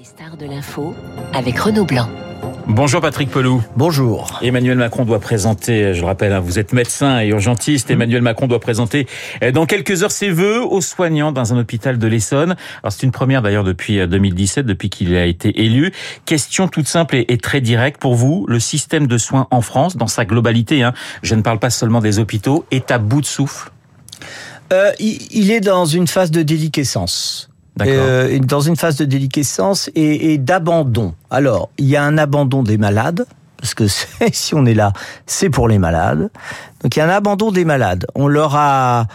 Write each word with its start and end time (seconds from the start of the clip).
Les 0.00 0.06
stars 0.06 0.38
de 0.38 0.46
l'info 0.46 0.94
avec 1.34 1.58
Renaud 1.58 1.84
Blanc. 1.84 2.08
Bonjour 2.66 3.02
Patrick 3.02 3.28
Pelou. 3.28 3.62
Bonjour. 3.76 4.38
Emmanuel 4.40 4.78
Macron 4.78 5.04
doit 5.04 5.20
présenter, 5.20 5.92
je 5.92 6.00
le 6.00 6.06
rappelle, 6.06 6.32
hein, 6.32 6.40
vous 6.40 6.58
êtes 6.58 6.72
médecin 6.72 7.20
et 7.20 7.26
urgentiste. 7.26 7.90
Emmanuel 7.90 8.22
Macron 8.22 8.46
doit 8.46 8.60
présenter 8.60 9.06
euh, 9.42 9.52
dans 9.52 9.66
quelques 9.66 10.02
heures 10.02 10.10
ses 10.10 10.30
voeux 10.30 10.62
aux 10.62 10.80
soignants 10.80 11.32
dans 11.32 11.52
un 11.52 11.58
hôpital 11.58 11.98
de 11.98 12.06
l'Essonne. 12.06 12.56
Alors 12.82 12.92
c'est 12.92 13.02
une 13.02 13.12
première 13.12 13.42
d'ailleurs 13.42 13.62
depuis 13.62 13.98
2017, 14.08 14.64
euh, 14.64 14.68
depuis 14.68 14.88
qu'il 14.88 15.14
a 15.16 15.26
été 15.26 15.60
élu. 15.64 15.92
Question 16.24 16.66
toute 16.66 16.88
simple 16.88 17.16
et, 17.28 17.36
très 17.36 17.60
directe 17.60 18.00
pour 18.00 18.14
vous. 18.14 18.46
Le 18.48 18.58
système 18.58 19.06
de 19.06 19.18
soins 19.18 19.48
en 19.50 19.60
France, 19.60 19.98
dans 19.98 20.06
sa 20.06 20.24
globalité, 20.24 20.82
hein, 20.82 20.94
je 21.22 21.34
ne 21.34 21.42
parle 21.42 21.58
pas 21.58 21.68
seulement 21.68 22.00
des 22.00 22.18
hôpitaux, 22.18 22.64
est 22.70 22.90
à 22.90 22.96
bout 22.96 23.20
de 23.20 23.26
souffle? 23.26 23.70
Euh, 24.72 24.92
il 24.98 25.50
est 25.50 25.60
dans 25.60 25.84
une 25.84 26.06
phase 26.06 26.30
de 26.30 26.40
déliquescence 26.40 27.49
euh, 27.80 28.38
dans 28.40 28.60
une 28.60 28.76
phase 28.76 28.96
de 28.96 29.04
déliquescence 29.04 29.90
et, 29.94 30.32
et 30.32 30.38
d'abandon. 30.38 31.14
Alors, 31.30 31.70
il 31.78 31.86
y 31.86 31.96
a 31.96 32.02
un 32.02 32.18
abandon 32.18 32.62
des 32.62 32.78
malades, 32.78 33.26
parce 33.58 33.74
que 33.74 33.86
si 34.32 34.54
on 34.54 34.66
est 34.66 34.74
là, 34.74 34.92
c'est 35.26 35.50
pour 35.50 35.68
les 35.68 35.78
malades. 35.78 36.30
Donc 36.82 36.96
il 36.96 36.98
y 36.98 37.02
a 37.02 37.06
un 37.06 37.10
abandon 37.10 37.50
des 37.50 37.64
malades. 37.64 38.06
On 38.14 38.26
leur 38.26 38.56
a 38.56 39.06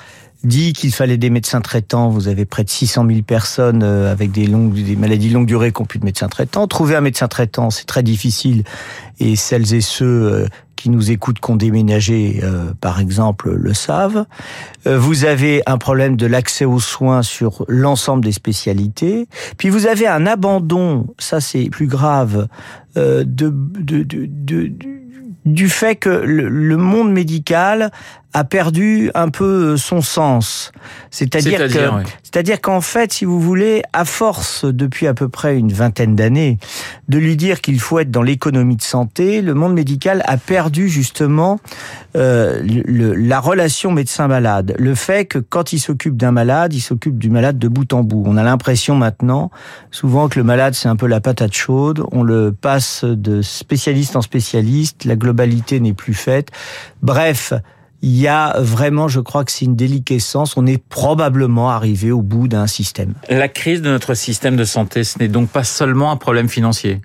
dit 0.45 0.73
qu'il 0.73 0.93
fallait 0.93 1.17
des 1.17 1.29
médecins 1.29 1.61
traitants. 1.61 2.09
Vous 2.09 2.27
avez 2.27 2.45
près 2.45 2.63
de 2.63 2.69
600 2.69 3.05
000 3.07 3.21
personnes 3.23 3.81
euh, 3.83 4.11
avec 4.11 4.31
des, 4.31 4.45
longues, 4.45 4.73
des 4.73 4.95
maladies 4.95 5.29
longue 5.29 5.47
durée 5.47 5.71
qui 5.71 5.81
n'ont 5.81 5.87
plus 5.87 5.99
de 5.99 6.05
médecins 6.05 6.29
traitants. 6.29 6.67
Trouver 6.67 6.95
un 6.95 7.01
médecin 7.01 7.27
traitant, 7.27 7.71
c'est 7.71 7.85
très 7.85 8.03
difficile. 8.03 8.63
Et 9.19 9.35
celles 9.35 9.73
et 9.73 9.81
ceux 9.81 10.05
euh, 10.05 10.47
qui 10.75 10.89
nous 10.89 11.11
écoutent, 11.11 11.39
qui 11.39 11.51
ont 11.51 11.55
déménagé, 11.55 12.41
euh, 12.43 12.73
par 12.79 12.99
exemple, 12.99 13.53
le 13.53 13.73
savent. 13.73 14.25
Vous 14.85 15.25
avez 15.25 15.61
un 15.65 15.77
problème 15.77 16.15
de 16.15 16.27
l'accès 16.27 16.65
aux 16.65 16.79
soins 16.79 17.23
sur 17.23 17.65
l'ensemble 17.67 18.23
des 18.23 18.31
spécialités. 18.31 19.27
Puis 19.57 19.69
vous 19.69 19.87
avez 19.87 20.07
un 20.07 20.27
abandon, 20.27 21.07
ça 21.17 21.41
c'est 21.41 21.69
plus 21.69 21.87
grave, 21.87 22.47
de, 22.95 23.23
de, 23.23 24.03
de, 24.03 24.03
de 24.03 24.71
du 25.45 25.69
fait 25.69 25.95
que 25.95 26.09
le, 26.09 26.77
monde 26.77 27.11
médical 27.11 27.91
a 28.35 28.43
perdu 28.43 29.11
un 29.15 29.29
peu 29.29 29.77
son 29.77 30.01
sens. 30.01 30.73
C'est-à-dire 31.09 31.57
que, 31.67 32.03
c'est-à-dire 32.21 32.59
qu'en 32.59 32.81
fait, 32.81 33.13
si 33.13 33.23
vous 33.23 33.39
voulez, 33.39 33.81
à 33.93 34.03
force 34.03 34.65
depuis 34.65 35.07
à 35.07 35.13
peu 35.13 35.29
près 35.29 35.57
une 35.57 35.71
vingtaine 35.71 36.17
d'années 36.17 36.57
de 37.07 37.17
lui 37.17 37.37
dire 37.37 37.61
qu'il 37.61 37.79
faut 37.79 37.97
être 37.97 38.11
dans 38.11 38.21
l'économie 38.21 38.75
de 38.75 38.81
santé, 38.81 39.41
le 39.41 39.53
monde 39.53 39.73
médical 39.73 40.21
a 40.25 40.35
perdu 40.35 40.89
justement 40.89 41.61
euh, 42.17 42.61
le, 42.61 43.13
la 43.13 43.39
relation 43.39 43.93
médecin-malade. 43.93 44.75
Le 44.77 44.95
fait 44.95 45.23
que 45.23 45.39
quand 45.39 45.71
il 45.71 45.79
s'occupe 45.79 46.17
d'un 46.17 46.31
malade, 46.31 46.73
il 46.73 46.81
s'occupe 46.81 47.17
du 47.17 47.29
malade 47.29 47.57
de 47.57 47.69
bout 47.69 47.93
en 47.93 48.03
bout. 48.03 48.25
On 48.27 48.35
a 48.35 48.43
l'impression 48.43 48.95
maintenant, 48.95 49.49
souvent 49.91 50.27
que 50.27 50.37
le 50.37 50.43
malade 50.43 50.73
c'est 50.73 50.89
un 50.89 50.97
peu 50.97 51.07
la 51.07 51.21
patate 51.21 51.53
chaude. 51.53 52.03
On 52.11 52.21
le 52.21 52.51
passe 52.51 53.05
de 53.05 53.41
spécialiste 53.41 54.17
en 54.17 54.21
spécialiste. 54.21 55.05
La 55.05 55.15
globalité 55.15 55.79
n'est 55.79 55.93
plus 55.93 56.13
faite. 56.13 56.49
Bref 57.01 57.53
il 58.01 58.17
y 58.17 58.27
a 58.27 58.55
vraiment, 58.59 59.07
je 59.07 59.19
crois 59.19 59.43
que 59.43 59.51
c'est 59.51 59.65
une 59.65 59.75
déliquescence. 59.75 60.57
On 60.57 60.65
est 60.65 60.77
probablement 60.77 61.71
arrivé 61.71 62.11
au 62.11 62.21
bout 62.21 62.47
d'un 62.47 62.67
système. 62.67 63.13
La 63.29 63.47
crise 63.47 63.81
de 63.81 63.89
notre 63.89 64.13
système 64.13 64.55
de 64.55 64.65
santé, 64.65 65.03
ce 65.03 65.19
n'est 65.19 65.27
donc 65.27 65.49
pas 65.49 65.63
seulement 65.63 66.11
un 66.11 66.17
problème 66.17 66.49
financier? 66.49 67.01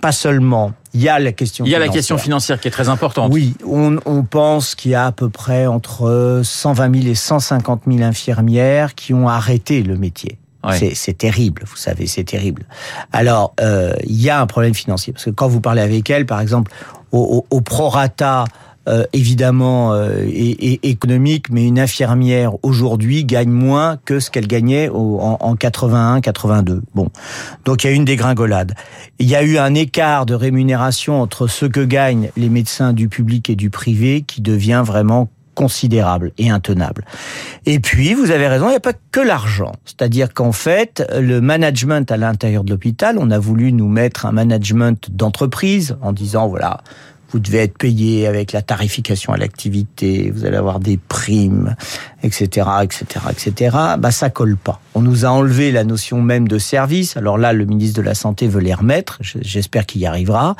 Pas 0.00 0.12
seulement. 0.12 0.72
Il 0.94 1.00
y 1.00 1.08
a 1.08 1.18
la 1.20 1.30
question. 1.30 1.64
Il 1.64 1.70
y 1.70 1.76
a 1.76 1.78
la 1.78 1.88
question 1.88 2.18
financière 2.18 2.60
qui 2.60 2.66
est 2.66 2.72
très 2.72 2.88
importante. 2.88 3.32
Oui, 3.32 3.54
on, 3.64 3.98
on 4.04 4.24
pense 4.24 4.74
qu'il 4.74 4.90
y 4.90 4.94
a 4.96 5.06
à 5.06 5.12
peu 5.12 5.28
près 5.28 5.66
entre 5.66 6.40
120 6.42 7.02
000 7.02 7.12
et 7.12 7.14
150 7.14 7.82
000 7.86 8.02
infirmières 8.02 8.96
qui 8.96 9.14
ont 9.14 9.28
arrêté 9.28 9.82
le 9.82 9.96
métier. 9.96 10.38
C'est 10.70 11.18
terrible, 11.18 11.62
vous 11.66 11.76
savez, 11.76 12.06
c'est 12.06 12.24
terrible. 12.24 12.64
Alors, 13.12 13.52
euh, 13.60 13.94
il 14.04 14.20
y 14.20 14.30
a 14.30 14.40
un 14.40 14.46
problème 14.46 14.74
financier 14.74 15.12
parce 15.12 15.24
que 15.24 15.30
quand 15.30 15.48
vous 15.48 15.60
parlez 15.60 15.82
avec 15.82 16.08
elles, 16.08 16.24
par 16.24 16.40
exemple, 16.40 16.70
au, 17.10 17.44
au, 17.50 17.56
au 17.56 17.60
prorata 17.60 18.44
euh, 18.88 19.04
évidemment 19.12 19.92
euh, 19.92 20.24
et, 20.26 20.88
économique, 20.88 21.50
mais 21.50 21.66
une 21.66 21.78
infirmière 21.78 22.52
aujourd'hui 22.64 23.24
gagne 23.24 23.50
moins 23.50 23.98
que 24.04 24.18
ce 24.18 24.30
qu'elle 24.30 24.48
gagnait 24.48 24.88
en, 24.88 25.38
en 25.40 25.56
81, 25.56 26.20
82. 26.20 26.82
Bon, 26.94 27.08
donc 27.64 27.84
il 27.84 27.86
y 27.86 27.90
a 27.90 27.92
une 27.92 28.04
dégringolade. 28.04 28.74
Il 29.18 29.28
y 29.28 29.36
a 29.36 29.42
eu 29.42 29.58
un 29.58 29.74
écart 29.74 30.26
de 30.26 30.34
rémunération 30.34 31.20
entre 31.20 31.46
ce 31.46 31.66
que 31.66 31.80
gagnent 31.80 32.30
les 32.36 32.48
médecins 32.48 32.92
du 32.92 33.08
public 33.08 33.50
et 33.50 33.56
du 33.56 33.70
privé 33.70 34.22
qui 34.22 34.40
devient 34.40 34.82
vraiment 34.84 35.28
considérable 35.54 36.32
et 36.38 36.50
intenable. 36.50 37.04
Et 37.66 37.78
puis, 37.78 38.14
vous 38.14 38.30
avez 38.30 38.48
raison, 38.48 38.66
il 38.66 38.70
n'y 38.70 38.76
a 38.76 38.80
pas 38.80 38.94
que 39.12 39.20
l'argent. 39.20 39.72
C'est-à-dire 39.84 40.32
qu'en 40.32 40.52
fait, 40.52 41.04
le 41.18 41.40
management 41.40 42.10
à 42.10 42.16
l'intérieur 42.16 42.64
de 42.64 42.70
l'hôpital, 42.70 43.16
on 43.18 43.30
a 43.30 43.38
voulu 43.38 43.72
nous 43.72 43.88
mettre 43.88 44.26
un 44.26 44.32
management 44.32 45.10
d'entreprise 45.10 45.96
en 46.00 46.12
disant, 46.12 46.48
voilà, 46.48 46.80
vous 47.32 47.38
devez 47.38 47.58
être 47.58 47.78
payé 47.78 48.26
avec 48.26 48.52
la 48.52 48.62
tarification 48.62 49.32
à 49.32 49.36
l'activité, 49.36 50.30
vous 50.30 50.44
allez 50.44 50.56
avoir 50.56 50.80
des 50.80 50.98
primes, 50.98 51.74
etc., 52.22 52.68
etc., 52.82 53.04
etc. 53.30 53.76
Bah 53.98 54.10
ça 54.10 54.30
colle 54.30 54.56
pas. 54.56 54.80
On 54.94 55.00
nous 55.00 55.24
a 55.24 55.28
enlevé 55.28 55.72
la 55.72 55.84
notion 55.84 56.20
même 56.20 56.46
de 56.46 56.58
service. 56.58 57.16
Alors 57.16 57.38
là, 57.38 57.52
le 57.52 57.64
ministre 57.64 57.96
de 57.96 58.04
la 58.04 58.14
Santé 58.14 58.46
veut 58.46 58.60
les 58.60 58.74
remettre. 58.74 59.18
J'espère 59.20 59.86
qu'il 59.86 60.02
y 60.02 60.06
arrivera. 60.06 60.54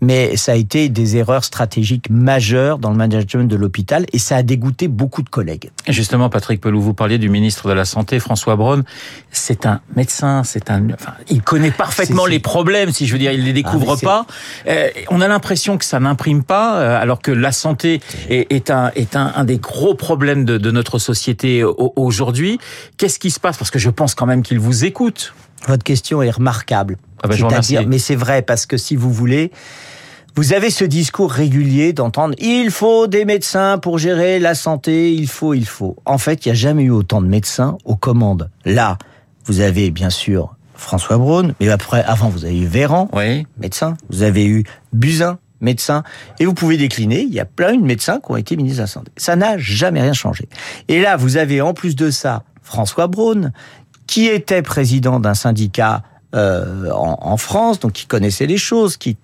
Mais 0.00 0.36
ça 0.36 0.52
a 0.52 0.54
été 0.54 0.88
des 0.88 1.16
erreurs 1.16 1.44
stratégiques 1.44 2.10
majeures 2.10 2.78
dans 2.78 2.90
le 2.90 2.96
management 2.96 3.48
de 3.48 3.56
l'hôpital 3.56 4.04
et 4.12 4.18
ça 4.18 4.36
a 4.36 4.42
dégoûté 4.42 4.88
beaucoup 4.88 5.22
de 5.22 5.28
collègues. 5.28 5.70
justement, 5.88 6.28
Patrick 6.28 6.60
Pelou, 6.60 6.80
vous 6.80 6.94
parliez 6.94 7.18
du 7.18 7.30
ministre 7.30 7.68
de 7.68 7.72
la 7.72 7.84
Santé, 7.84 8.18
François 8.20 8.56
Braun. 8.56 8.84
C'est 9.30 9.64
un 9.64 9.80
médecin, 9.96 10.44
c'est 10.44 10.70
un, 10.70 10.90
enfin, 10.90 11.14
il 11.30 11.42
connaît 11.42 11.70
parfaitement 11.70 12.26
les 12.26 12.38
problèmes, 12.38 12.92
si 12.92 13.06
je 13.06 13.12
veux 13.12 13.18
dire, 13.18 13.32
il 13.32 13.44
les 13.44 13.52
découvre 13.52 13.96
ah, 13.98 14.04
pas. 14.04 14.26
Euh, 14.68 14.88
on 15.08 15.20
a 15.20 15.28
l'impression 15.28 15.78
que 15.78 15.84
ça 15.84 16.00
n'imprime 16.18 16.42
pas, 16.42 16.80
euh, 16.80 17.00
alors 17.00 17.22
que 17.22 17.30
la 17.30 17.52
santé 17.52 18.00
est, 18.28 18.52
est 18.52 18.70
un, 18.70 18.90
est 18.96 19.14
un, 19.14 19.32
un, 19.36 19.44
des 19.44 19.58
gros 19.58 19.94
problèmes 19.94 20.44
de, 20.44 20.58
de 20.58 20.70
notre 20.72 20.98
société 20.98 21.62
aujourd'hui. 21.62 22.58
Qu'est-ce 22.96 23.20
qui 23.20 23.30
se 23.30 23.38
passe? 23.38 23.56
Parce 23.56 23.70
que 23.70 23.78
je 23.78 23.88
pense 23.90 24.16
quand 24.16 24.26
même 24.26 24.42
qu'il 24.42 24.58
vous 24.58 24.84
écoute. 24.84 25.32
Votre 25.68 25.84
question 25.84 26.20
est 26.22 26.30
remarquable. 26.30 26.96
Ah 27.22 27.28
ben, 27.28 27.36
mais 27.86 27.98
c'est 27.98 28.16
vrai 28.16 28.42
parce 28.42 28.66
que 28.66 28.76
si 28.76 28.96
vous 28.96 29.12
voulez, 29.12 29.52
vous 30.34 30.52
avez 30.52 30.70
ce 30.70 30.84
discours 30.84 31.30
régulier 31.30 31.92
d'entendre 31.92 32.34
il 32.38 32.70
faut 32.70 33.06
des 33.06 33.24
médecins 33.24 33.78
pour 33.78 33.98
gérer 33.98 34.40
la 34.40 34.54
santé, 34.54 35.12
il 35.12 35.28
faut, 35.28 35.54
il 35.54 35.66
faut. 35.66 35.96
En 36.04 36.18
fait, 36.18 36.46
il 36.46 36.48
n'y 36.48 36.52
a 36.52 36.54
jamais 36.56 36.84
eu 36.84 36.90
autant 36.90 37.22
de 37.22 37.28
médecins 37.28 37.78
aux 37.84 37.96
commandes. 37.96 38.50
Là, 38.64 38.98
vous 39.46 39.60
avez 39.60 39.90
bien 39.90 40.10
sûr 40.10 40.56
François 40.74 41.18
Braun, 41.18 41.54
mais 41.60 41.68
après, 41.70 42.02
avant, 42.04 42.28
vous 42.28 42.44
avez 42.44 42.58
eu 42.58 42.66
Véran, 42.66 43.08
oui. 43.12 43.46
médecin. 43.58 43.96
Vous 44.10 44.22
avez 44.22 44.46
eu 44.46 44.64
Buzyn, 44.92 45.38
médecin. 45.60 46.02
Et 46.38 46.46
vous 46.46 46.54
pouvez 46.54 46.76
décliner, 46.76 47.22
il 47.22 47.32
y 47.32 47.40
a 47.40 47.44
plein 47.44 47.76
de 47.76 47.82
médecins 47.82 48.20
qui 48.20 48.30
ont 48.30 48.36
été 48.36 48.56
ministres 48.56 48.78
de 48.78 48.82
la 48.82 48.86
Santé. 48.86 49.12
Ça 49.16 49.36
n'a 49.36 49.58
jamais 49.58 50.00
rien 50.00 50.12
changé. 50.12 50.48
Et 50.88 51.00
là, 51.00 51.16
vous 51.16 51.36
avez 51.36 51.60
en 51.60 51.74
plus 51.74 51.96
de 51.96 52.10
ça 52.10 52.44
François 52.62 53.06
Braun, 53.06 53.52
qui 54.06 54.26
était 54.26 54.62
président 54.62 55.20
d'un 55.20 55.34
syndicat 55.34 56.02
euh, 56.34 56.90
en, 56.92 57.36
France, 57.36 57.80
donc 57.80 57.92
qui 57.92 58.06
connaissait 58.06 58.46
les 58.46 58.58
choses, 58.58 58.96
qui 58.96 59.16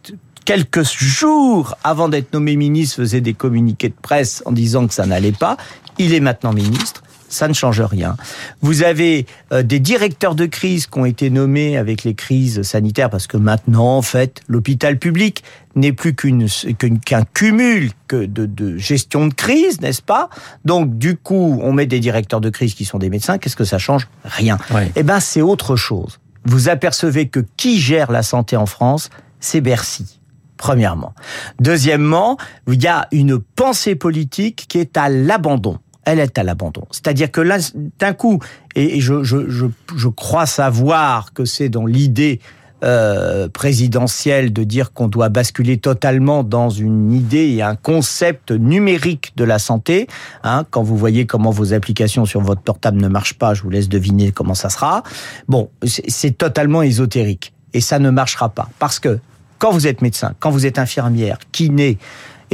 quelques 0.44 0.82
jours 0.82 1.76
avant 1.84 2.08
d'être 2.08 2.32
nommé 2.32 2.56
ministre 2.56 2.96
faisait 2.96 3.20
des 3.20 3.34
communiqués 3.34 3.88
de 3.88 3.94
presse 4.00 4.42
en 4.46 4.52
disant 4.52 4.86
que 4.86 4.94
ça 4.94 5.06
n'allait 5.06 5.32
pas. 5.32 5.56
Il 5.98 6.12
est 6.12 6.20
maintenant 6.20 6.52
ministre 6.52 7.03
ça 7.34 7.48
ne 7.48 7.52
change 7.52 7.80
rien. 7.80 8.16
Vous 8.62 8.82
avez 8.82 9.26
euh, 9.52 9.62
des 9.62 9.80
directeurs 9.80 10.34
de 10.34 10.46
crise 10.46 10.86
qui 10.86 10.98
ont 10.98 11.04
été 11.04 11.30
nommés 11.30 11.76
avec 11.76 12.04
les 12.04 12.14
crises 12.14 12.62
sanitaires 12.62 13.10
parce 13.10 13.26
que 13.26 13.36
maintenant, 13.36 13.96
en 13.96 14.02
fait, 14.02 14.40
l'hôpital 14.48 14.98
public 14.98 15.42
n'est 15.74 15.92
plus 15.92 16.14
qu'une 16.14 16.46
qu'un 16.78 17.24
cumul 17.24 17.90
que 18.06 18.24
de, 18.24 18.46
de, 18.46 18.76
gestion 18.76 19.26
de 19.26 19.34
crise, 19.34 19.80
n'est-ce 19.80 20.02
pas? 20.02 20.30
Donc 20.64 20.96
du 20.98 21.16
coup, 21.16 21.58
on 21.62 21.72
met 21.72 21.86
des 21.86 22.00
directeurs 22.00 22.40
de 22.40 22.50
crise 22.50 22.74
qui 22.74 22.84
sont 22.84 22.98
des 22.98 23.10
médecins. 23.10 23.38
Qu'est-ce 23.38 23.56
que 23.56 23.64
ça 23.64 23.78
change? 23.78 24.08
Rien. 24.24 24.58
Eh 24.94 25.02
ben, 25.02 25.18
c'est 25.20 25.42
autre 25.42 25.74
chose. 25.74 26.20
Vous 26.44 26.68
apercevez 26.68 27.28
que 27.28 27.40
qui 27.56 27.80
gère 27.80 28.12
la 28.12 28.22
santé 28.22 28.56
en 28.56 28.66
France, 28.66 29.10
c'est 29.40 29.60
Bercy 29.60 30.20
premièrement. 30.56 31.14
Deuxièmement, 31.60 32.38
il 32.68 32.82
y 32.82 32.86
a 32.86 33.08
une 33.12 33.38
pensée 33.38 33.96
politique 33.96 34.66
qui 34.68 34.78
est 34.78 34.96
à 34.96 35.08
l'abandon 35.08 35.78
elle 36.04 36.20
est 36.20 36.38
à 36.38 36.42
l'abandon. 36.42 36.84
C'est-à-dire 36.90 37.30
que 37.30 37.40
là, 37.40 37.58
d'un 37.98 38.12
coup, 38.12 38.40
et 38.74 39.00
je, 39.00 40.08
crois 40.08 40.46
savoir 40.46 41.32
que 41.32 41.44
c'est 41.44 41.68
dans 41.68 41.86
l'idée 41.86 42.40
euh, 42.82 43.48
présidentielle 43.48 44.52
de 44.52 44.62
dire 44.64 44.92
qu'on 44.92 45.08
doit 45.08 45.30
basculer 45.30 45.78
totalement 45.78 46.44
dans 46.44 46.68
une 46.68 47.12
idée 47.12 47.48
et 47.48 47.62
un 47.62 47.76
concept 47.76 48.50
numérique 48.50 49.32
de 49.36 49.44
la 49.44 49.58
santé. 49.58 50.06
Hein, 50.42 50.64
quand 50.70 50.82
vous 50.82 50.96
voyez 50.96 51.24
comment 51.24 51.50
vos 51.50 51.72
applications 51.72 52.26
sur 52.26 52.42
votre 52.42 52.60
portable 52.60 53.00
ne 53.00 53.08
marchent 53.08 53.38
pas, 53.38 53.54
je 53.54 53.62
vous 53.62 53.70
laisse 53.70 53.88
deviner 53.88 54.32
comment 54.32 54.54
ça 54.54 54.68
sera. 54.68 55.02
Bon, 55.48 55.70
c'est 55.84 56.36
totalement 56.36 56.82
ésotérique 56.82 57.54
et 57.72 57.80
ça 57.80 57.98
ne 57.98 58.10
marchera 58.10 58.50
pas 58.50 58.68
parce 58.78 58.98
que 58.98 59.18
quand 59.58 59.70
vous 59.70 59.86
êtes 59.86 60.02
médecin, 60.02 60.34
quand 60.40 60.50
vous 60.50 60.66
êtes 60.66 60.78
infirmière, 60.78 61.38
kiné, 61.52 61.96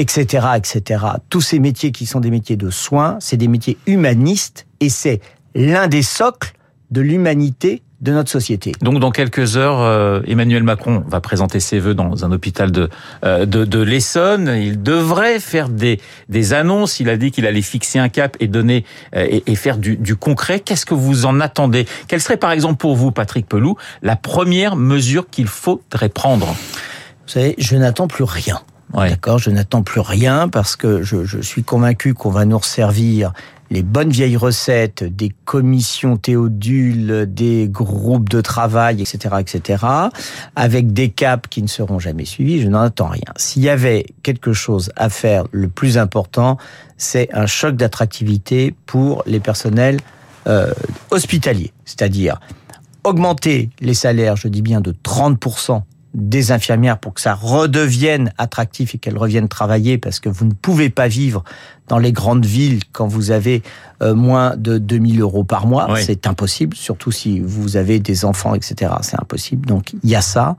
etc., 0.01 0.47
etc. 0.57 1.05
Tous 1.29 1.43
ces 1.43 1.59
métiers 1.59 1.93
qui 1.93 2.07
sont 2.07 2.21
des 2.21 2.31
métiers 2.31 2.57
de 2.57 2.71
soins, 2.71 3.19
c'est 3.21 3.37
des 3.37 3.49
métiers 3.49 3.77
humanistes 3.87 4.67
et 4.81 4.89
c'est 4.89 5.21
l'un 5.55 5.89
des 5.89 6.03
socles 6.03 6.53
de 6.91 7.03
l'humanité 7.03 7.83
de 8.01 8.13
notre 8.13 8.31
société. 8.31 8.73
Donc 8.81 8.99
dans 8.99 9.11
quelques 9.11 9.59
heures, 9.59 9.83
euh, 9.83 10.23
Emmanuel 10.27 10.63
Macron 10.63 11.05
va 11.07 11.21
présenter 11.21 11.61
ses 11.61 11.79
vœux 11.79 11.93
dans 11.93 12.25
un 12.25 12.33
hôpital 12.33 12.73
de 12.73 12.89
euh, 13.25 13.45
de, 13.45 13.67
de 13.67 13.79
l'Essonne. 13.79 14.49
Il 14.57 14.83
devrait 14.83 15.39
faire 15.39 15.69
des 15.69 16.01
des 16.31 16.55
annonces. 16.55 16.99
Il 16.99 17.11
a 17.11 17.19
dit 17.19 17.31
qu'il 17.31 17.47
allait 17.47 17.61
fixer 17.61 17.99
un 17.99 18.09
cap 18.09 18.39
et 18.41 18.49
donner 18.49 18.87
euh, 19.15 19.27
et, 19.29 19.43
et, 19.47 19.55
faire 19.55 19.77
du, 19.77 19.99
du 19.99 20.17
concret. 20.17 20.61
Qu'est-ce 20.61 20.87
que 20.87 20.95
vous 20.95 21.27
en 21.27 21.41
attendez? 21.41 21.87
Quelle 22.09 22.23
serait 22.23 22.39
par 22.39 22.53
exemple 22.53 22.79
pour 22.79 22.97
vous, 22.97 23.13
Patrick 23.13 23.47
Pelou, 23.47 23.77
la 24.01 24.17
première 24.17 24.77
mesure 24.77 25.29
qu'il 25.29 25.47
faudrait 25.47 26.09
prendre? 26.09 26.47
Vous 26.47 27.35
savez, 27.35 27.55
je 27.59 27.77
n'attends 27.77 28.09
plus 28.09 28.25
rien. 28.25 28.63
D'accord, 28.95 29.39
je 29.39 29.51
n'attends 29.51 29.83
plus 29.83 30.01
rien 30.01 30.49
parce 30.49 30.77
que 30.77 31.03
je, 31.03 31.25
je 31.25 31.41
suis 31.41 31.63
convaincu 31.63 32.15
qu'on 32.15 32.31
va 32.31 32.45
nous 32.45 32.59
resservir 32.59 33.33
les 33.71 33.83
bonnes 33.83 34.11
vieilles 34.11 34.37
recettes 34.37 35.05
des 35.05 35.33
commissions 35.45 36.17
théodules, 36.17 37.27
des 37.29 37.69
groupes 37.69 38.29
de 38.29 38.41
travail, 38.41 39.01
etc., 39.01 39.37
etc., 39.39 39.85
avec 40.57 40.93
des 40.93 41.11
caps 41.11 41.49
qui 41.49 41.63
ne 41.63 41.69
seront 41.69 41.99
jamais 41.99 42.25
suivis, 42.25 42.61
je 42.61 42.69
n'en 42.69 42.81
attends 42.81 43.09
rien. 43.09 43.33
S'il 43.37 43.63
y 43.63 43.69
avait 43.69 44.07
quelque 44.23 44.53
chose 44.53 44.91
à 44.97 45.09
faire, 45.09 45.45
le 45.53 45.69
plus 45.69 45.99
important, 45.99 46.59
c'est 46.97 47.33
un 47.33 47.47
choc 47.47 47.77
d'attractivité 47.77 48.75
pour 48.87 49.23
les 49.27 49.41
personnels 49.41 50.01
euh, 50.47 50.73
hospitaliers, 51.11 51.73
c'est-à-dire 51.85 52.41
augmenter 53.05 53.71
les 53.81 53.95
salaires, 53.95 54.37
je 54.37 54.49
dis 54.49 54.63
bien 54.63 54.81
de 54.81 54.93
30% 54.93 55.83
des 56.15 56.51
infirmières 56.51 56.99
pour 56.99 57.15
que 57.15 57.21
ça 57.21 57.35
redevienne 57.35 58.33
attractif 58.37 58.95
et 58.95 58.99
qu'elles 58.99 59.19
reviennent 59.19 59.49
travailler 59.49 59.97
parce 59.97 60.19
que 60.19 60.29
vous 60.29 60.45
ne 60.45 60.53
pouvez 60.53 60.91
pas 60.91 61.07
vivre 61.07 61.45
dans 61.87 61.99
les 61.99 62.13
grandes 62.13 62.47
villes 62.47 62.81
quand 62.93 63.07
vous 63.07 63.31
avez 63.31 63.63
euh, 64.03 64.15
moins 64.15 64.57
de 64.57 64.79
2000 64.79 65.21
euros 65.21 65.45
par 65.45 65.67
mois. 65.67 65.89
Oui. 65.93 66.01
C'est 66.05 66.27
impossible, 66.27 66.77
surtout 66.77 67.13
si 67.13 67.41
vous 67.41 67.77
avez 67.77 68.01
des 68.01 68.25
enfants, 68.25 68.55
etc. 68.55 68.93
C'est 69.03 69.21
impossible. 69.21 69.67
Donc 69.67 69.93
il 70.03 70.11
y 70.11 70.17
a 70.17 70.21
ça. 70.21 70.57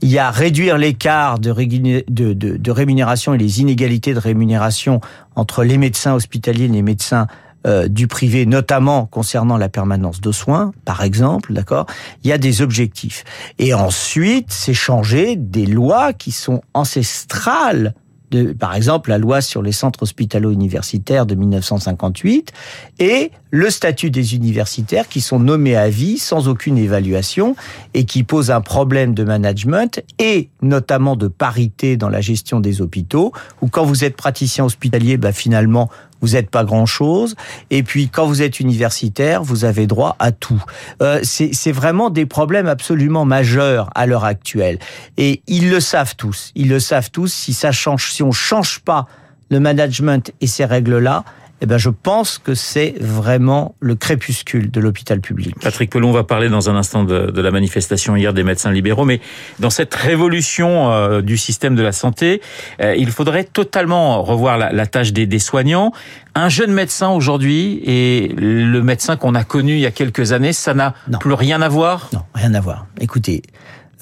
Il 0.00 0.10
y 0.10 0.18
a 0.18 0.30
réduire 0.30 0.78
l'écart 0.78 1.38
de, 1.38 1.52
de, 1.52 2.32
de, 2.32 2.56
de 2.56 2.70
rémunération 2.70 3.34
et 3.34 3.38
les 3.38 3.60
inégalités 3.60 4.14
de 4.14 4.18
rémunération 4.18 5.00
entre 5.36 5.64
les 5.64 5.78
médecins 5.78 6.14
hospitaliers 6.14 6.64
et 6.64 6.68
les 6.68 6.82
médecins 6.82 7.26
euh, 7.66 7.88
du 7.88 8.06
privé, 8.06 8.46
notamment 8.46 9.06
concernant 9.06 9.56
la 9.56 9.68
permanence 9.68 10.20
de 10.20 10.32
soins, 10.32 10.72
par 10.84 11.02
exemple, 11.02 11.52
d'accord? 11.52 11.86
Il 12.22 12.28
y 12.28 12.32
a 12.32 12.38
des 12.38 12.62
objectifs. 12.62 13.24
Et 13.58 13.72
ensuite, 13.74 14.52
c'est 14.52 14.74
changer 14.74 15.36
des 15.36 15.66
lois 15.66 16.12
qui 16.12 16.30
sont 16.30 16.62
ancestrales 16.74 17.94
de, 18.30 18.52
par 18.52 18.74
exemple, 18.74 19.10
la 19.10 19.18
loi 19.18 19.40
sur 19.40 19.62
les 19.62 19.72
centres 19.72 20.02
hospitalo-universitaires 20.02 21.26
de 21.26 21.34
1958 21.34 22.52
et 22.98 23.30
le 23.50 23.70
statut 23.70 24.10
des 24.10 24.34
universitaires 24.34 25.08
qui 25.08 25.20
sont 25.20 25.38
nommés 25.38 25.76
à 25.76 25.88
vie 25.88 26.18
sans 26.18 26.48
aucune 26.48 26.76
évaluation 26.76 27.54
et 27.92 28.04
qui 28.04 28.24
posent 28.24 28.50
un 28.50 28.60
problème 28.60 29.14
de 29.14 29.22
management 29.22 30.02
et 30.18 30.48
notamment 30.62 31.16
de 31.16 31.28
parité 31.28 31.96
dans 31.96 32.08
la 32.08 32.20
gestion 32.20 32.60
des 32.60 32.80
hôpitaux 32.80 33.32
où 33.62 33.68
quand 33.68 33.84
vous 33.84 34.04
êtes 34.04 34.16
praticien 34.16 34.64
hospitalier, 34.64 35.16
bah, 35.16 35.32
finalement, 35.32 35.88
vous 36.20 36.30
n'êtes 36.30 36.50
pas 36.50 36.64
grand-chose. 36.64 37.34
Et 37.70 37.82
puis, 37.82 38.08
quand 38.08 38.26
vous 38.26 38.42
êtes 38.42 38.60
universitaire, 38.60 39.42
vous 39.42 39.64
avez 39.64 39.86
droit 39.86 40.16
à 40.18 40.32
tout. 40.32 40.62
Euh, 41.02 41.20
c'est 41.22 41.72
vraiment 41.72 42.10
des 42.10 42.26
problèmes 42.26 42.66
absolument 42.66 43.24
majeurs 43.24 43.90
à 43.94 44.06
l'heure 44.06 44.24
actuelle. 44.24 44.78
Et 45.16 45.42
ils 45.46 45.70
le 45.70 45.80
savent 45.80 46.16
tous. 46.16 46.52
Ils 46.54 46.68
le 46.68 46.80
savent 46.80 47.10
tous. 47.10 47.32
Si 47.32 47.52
ça 47.52 47.72
change, 47.72 48.10
si 48.12 48.22
on 48.22 48.32
change 48.32 48.80
pas 48.80 49.06
le 49.50 49.60
management 49.60 50.32
et 50.40 50.46
ces 50.46 50.64
règles-là, 50.64 51.24
eh 51.60 51.66
ben, 51.66 51.78
je 51.78 51.88
pense 51.88 52.38
que 52.38 52.54
c'est 52.54 52.94
vraiment 53.00 53.74
le 53.80 53.94
crépuscule 53.94 54.70
de 54.70 54.80
l'hôpital 54.80 55.20
public. 55.20 55.54
Patrick 55.62 55.88
Pelon 55.90 56.10
va 56.10 56.24
parler 56.24 56.48
dans 56.48 56.68
un 56.68 56.76
instant 56.76 57.04
de, 57.04 57.30
de, 57.30 57.40
la 57.40 57.50
manifestation 57.50 58.16
hier 58.16 58.34
des 58.34 58.42
médecins 58.42 58.72
libéraux, 58.72 59.04
mais 59.04 59.20
dans 59.60 59.70
cette 59.70 59.94
révolution 59.94 60.90
euh, 60.90 61.22
du 61.22 61.38
système 61.38 61.76
de 61.76 61.82
la 61.82 61.92
santé, 61.92 62.42
euh, 62.80 62.94
il 62.96 63.10
faudrait 63.10 63.44
totalement 63.44 64.22
revoir 64.22 64.58
la, 64.58 64.72
la 64.72 64.86
tâche 64.86 65.12
des, 65.12 65.26
des, 65.26 65.38
soignants. 65.38 65.92
Un 66.34 66.48
jeune 66.48 66.72
médecin 66.72 67.10
aujourd'hui 67.10 67.80
et 67.84 68.34
le 68.36 68.82
médecin 68.82 69.16
qu'on 69.16 69.34
a 69.34 69.44
connu 69.44 69.74
il 69.74 69.80
y 69.80 69.86
a 69.86 69.92
quelques 69.92 70.32
années, 70.32 70.52
ça 70.52 70.74
n'a 70.74 70.94
plus 71.20 71.34
rien 71.34 71.62
à 71.62 71.68
voir? 71.68 72.10
Non, 72.12 72.22
rien 72.34 72.52
à 72.54 72.60
voir. 72.60 72.86
Écoutez, 73.00 73.42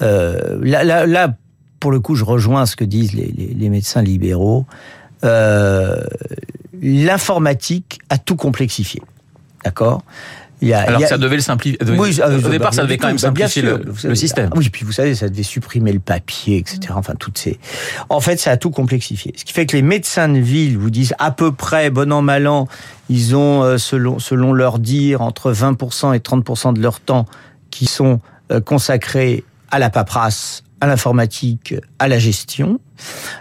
euh, 0.01 0.59
là, 0.63 0.83
là, 0.83 1.05
là, 1.05 1.35
pour 1.79 1.91
le 1.91 1.99
coup, 1.99 2.15
je 2.15 2.23
rejoins 2.23 2.65
ce 2.65 2.75
que 2.75 2.83
disent 2.83 3.13
les, 3.13 3.31
les, 3.31 3.53
les 3.53 3.69
médecins 3.69 4.01
libéraux. 4.01 4.65
Euh, 5.23 6.03
l'informatique 6.83 7.99
a 8.09 8.17
tout 8.17 8.35
complexifié. 8.35 9.01
D'accord? 9.63 10.03
Il 10.61 10.69
y 10.69 10.73
a, 10.73 10.79
Alors 10.79 10.99
il 10.99 11.01
y 11.01 11.05
a... 11.05 11.09
ça 11.09 11.17
devait 11.17 11.35
le 11.35 11.41
simplifier. 11.41 11.77
Oui, 11.97 12.17
au 12.21 12.49
départ, 12.49 12.73
ça 12.73 12.83
devait 12.83 12.97
quand 12.97 13.07
même 13.07 13.17
simplifier 13.17 13.61
le, 13.61 13.83
le, 14.03 14.15
système. 14.15 14.49
Oui, 14.55 14.69
puis 14.69 14.85
vous 14.85 14.93
savez, 14.93 15.13
ça 15.13 15.27
devait 15.27 15.43
supprimer 15.43 15.91
le 15.91 15.99
papier, 15.99 16.57
etc. 16.57 16.93
Enfin, 16.95 17.15
toutes 17.19 17.37
ces. 17.37 17.59
En 18.07 18.21
fait, 18.21 18.37
ça 18.37 18.51
a 18.51 18.57
tout 18.57 18.69
complexifié. 18.69 19.33
Ce 19.35 19.43
qui 19.43 19.51
fait 19.51 19.65
que 19.65 19.75
les 19.75 19.81
médecins 19.81 20.29
de 20.29 20.39
ville 20.39 20.77
vous 20.77 20.89
disent 20.89 21.15
à 21.19 21.31
peu 21.31 21.51
près, 21.51 21.89
bon 21.89 22.13
an 22.13 22.21
mal 22.21 22.47
an, 22.47 22.69
ils 23.09 23.35
ont, 23.35 23.63
euh, 23.63 23.77
selon 23.77 24.19
selon 24.19 24.53
leur 24.53 24.79
dire, 24.79 25.21
entre 25.21 25.51
20% 25.51 26.15
et 26.15 26.19
30% 26.19 26.73
de 26.73 26.81
leur 26.81 27.01
temps 27.01 27.25
qui 27.69 27.85
sont 27.85 28.21
euh, 28.51 28.61
consacrés 28.61 29.43
à 29.69 29.79
la 29.79 29.89
paperasse, 29.89 30.63
à 30.83 30.85
l'informatique, 30.85 31.75
à 31.97 32.09
la 32.09 32.19
gestion, 32.19 32.77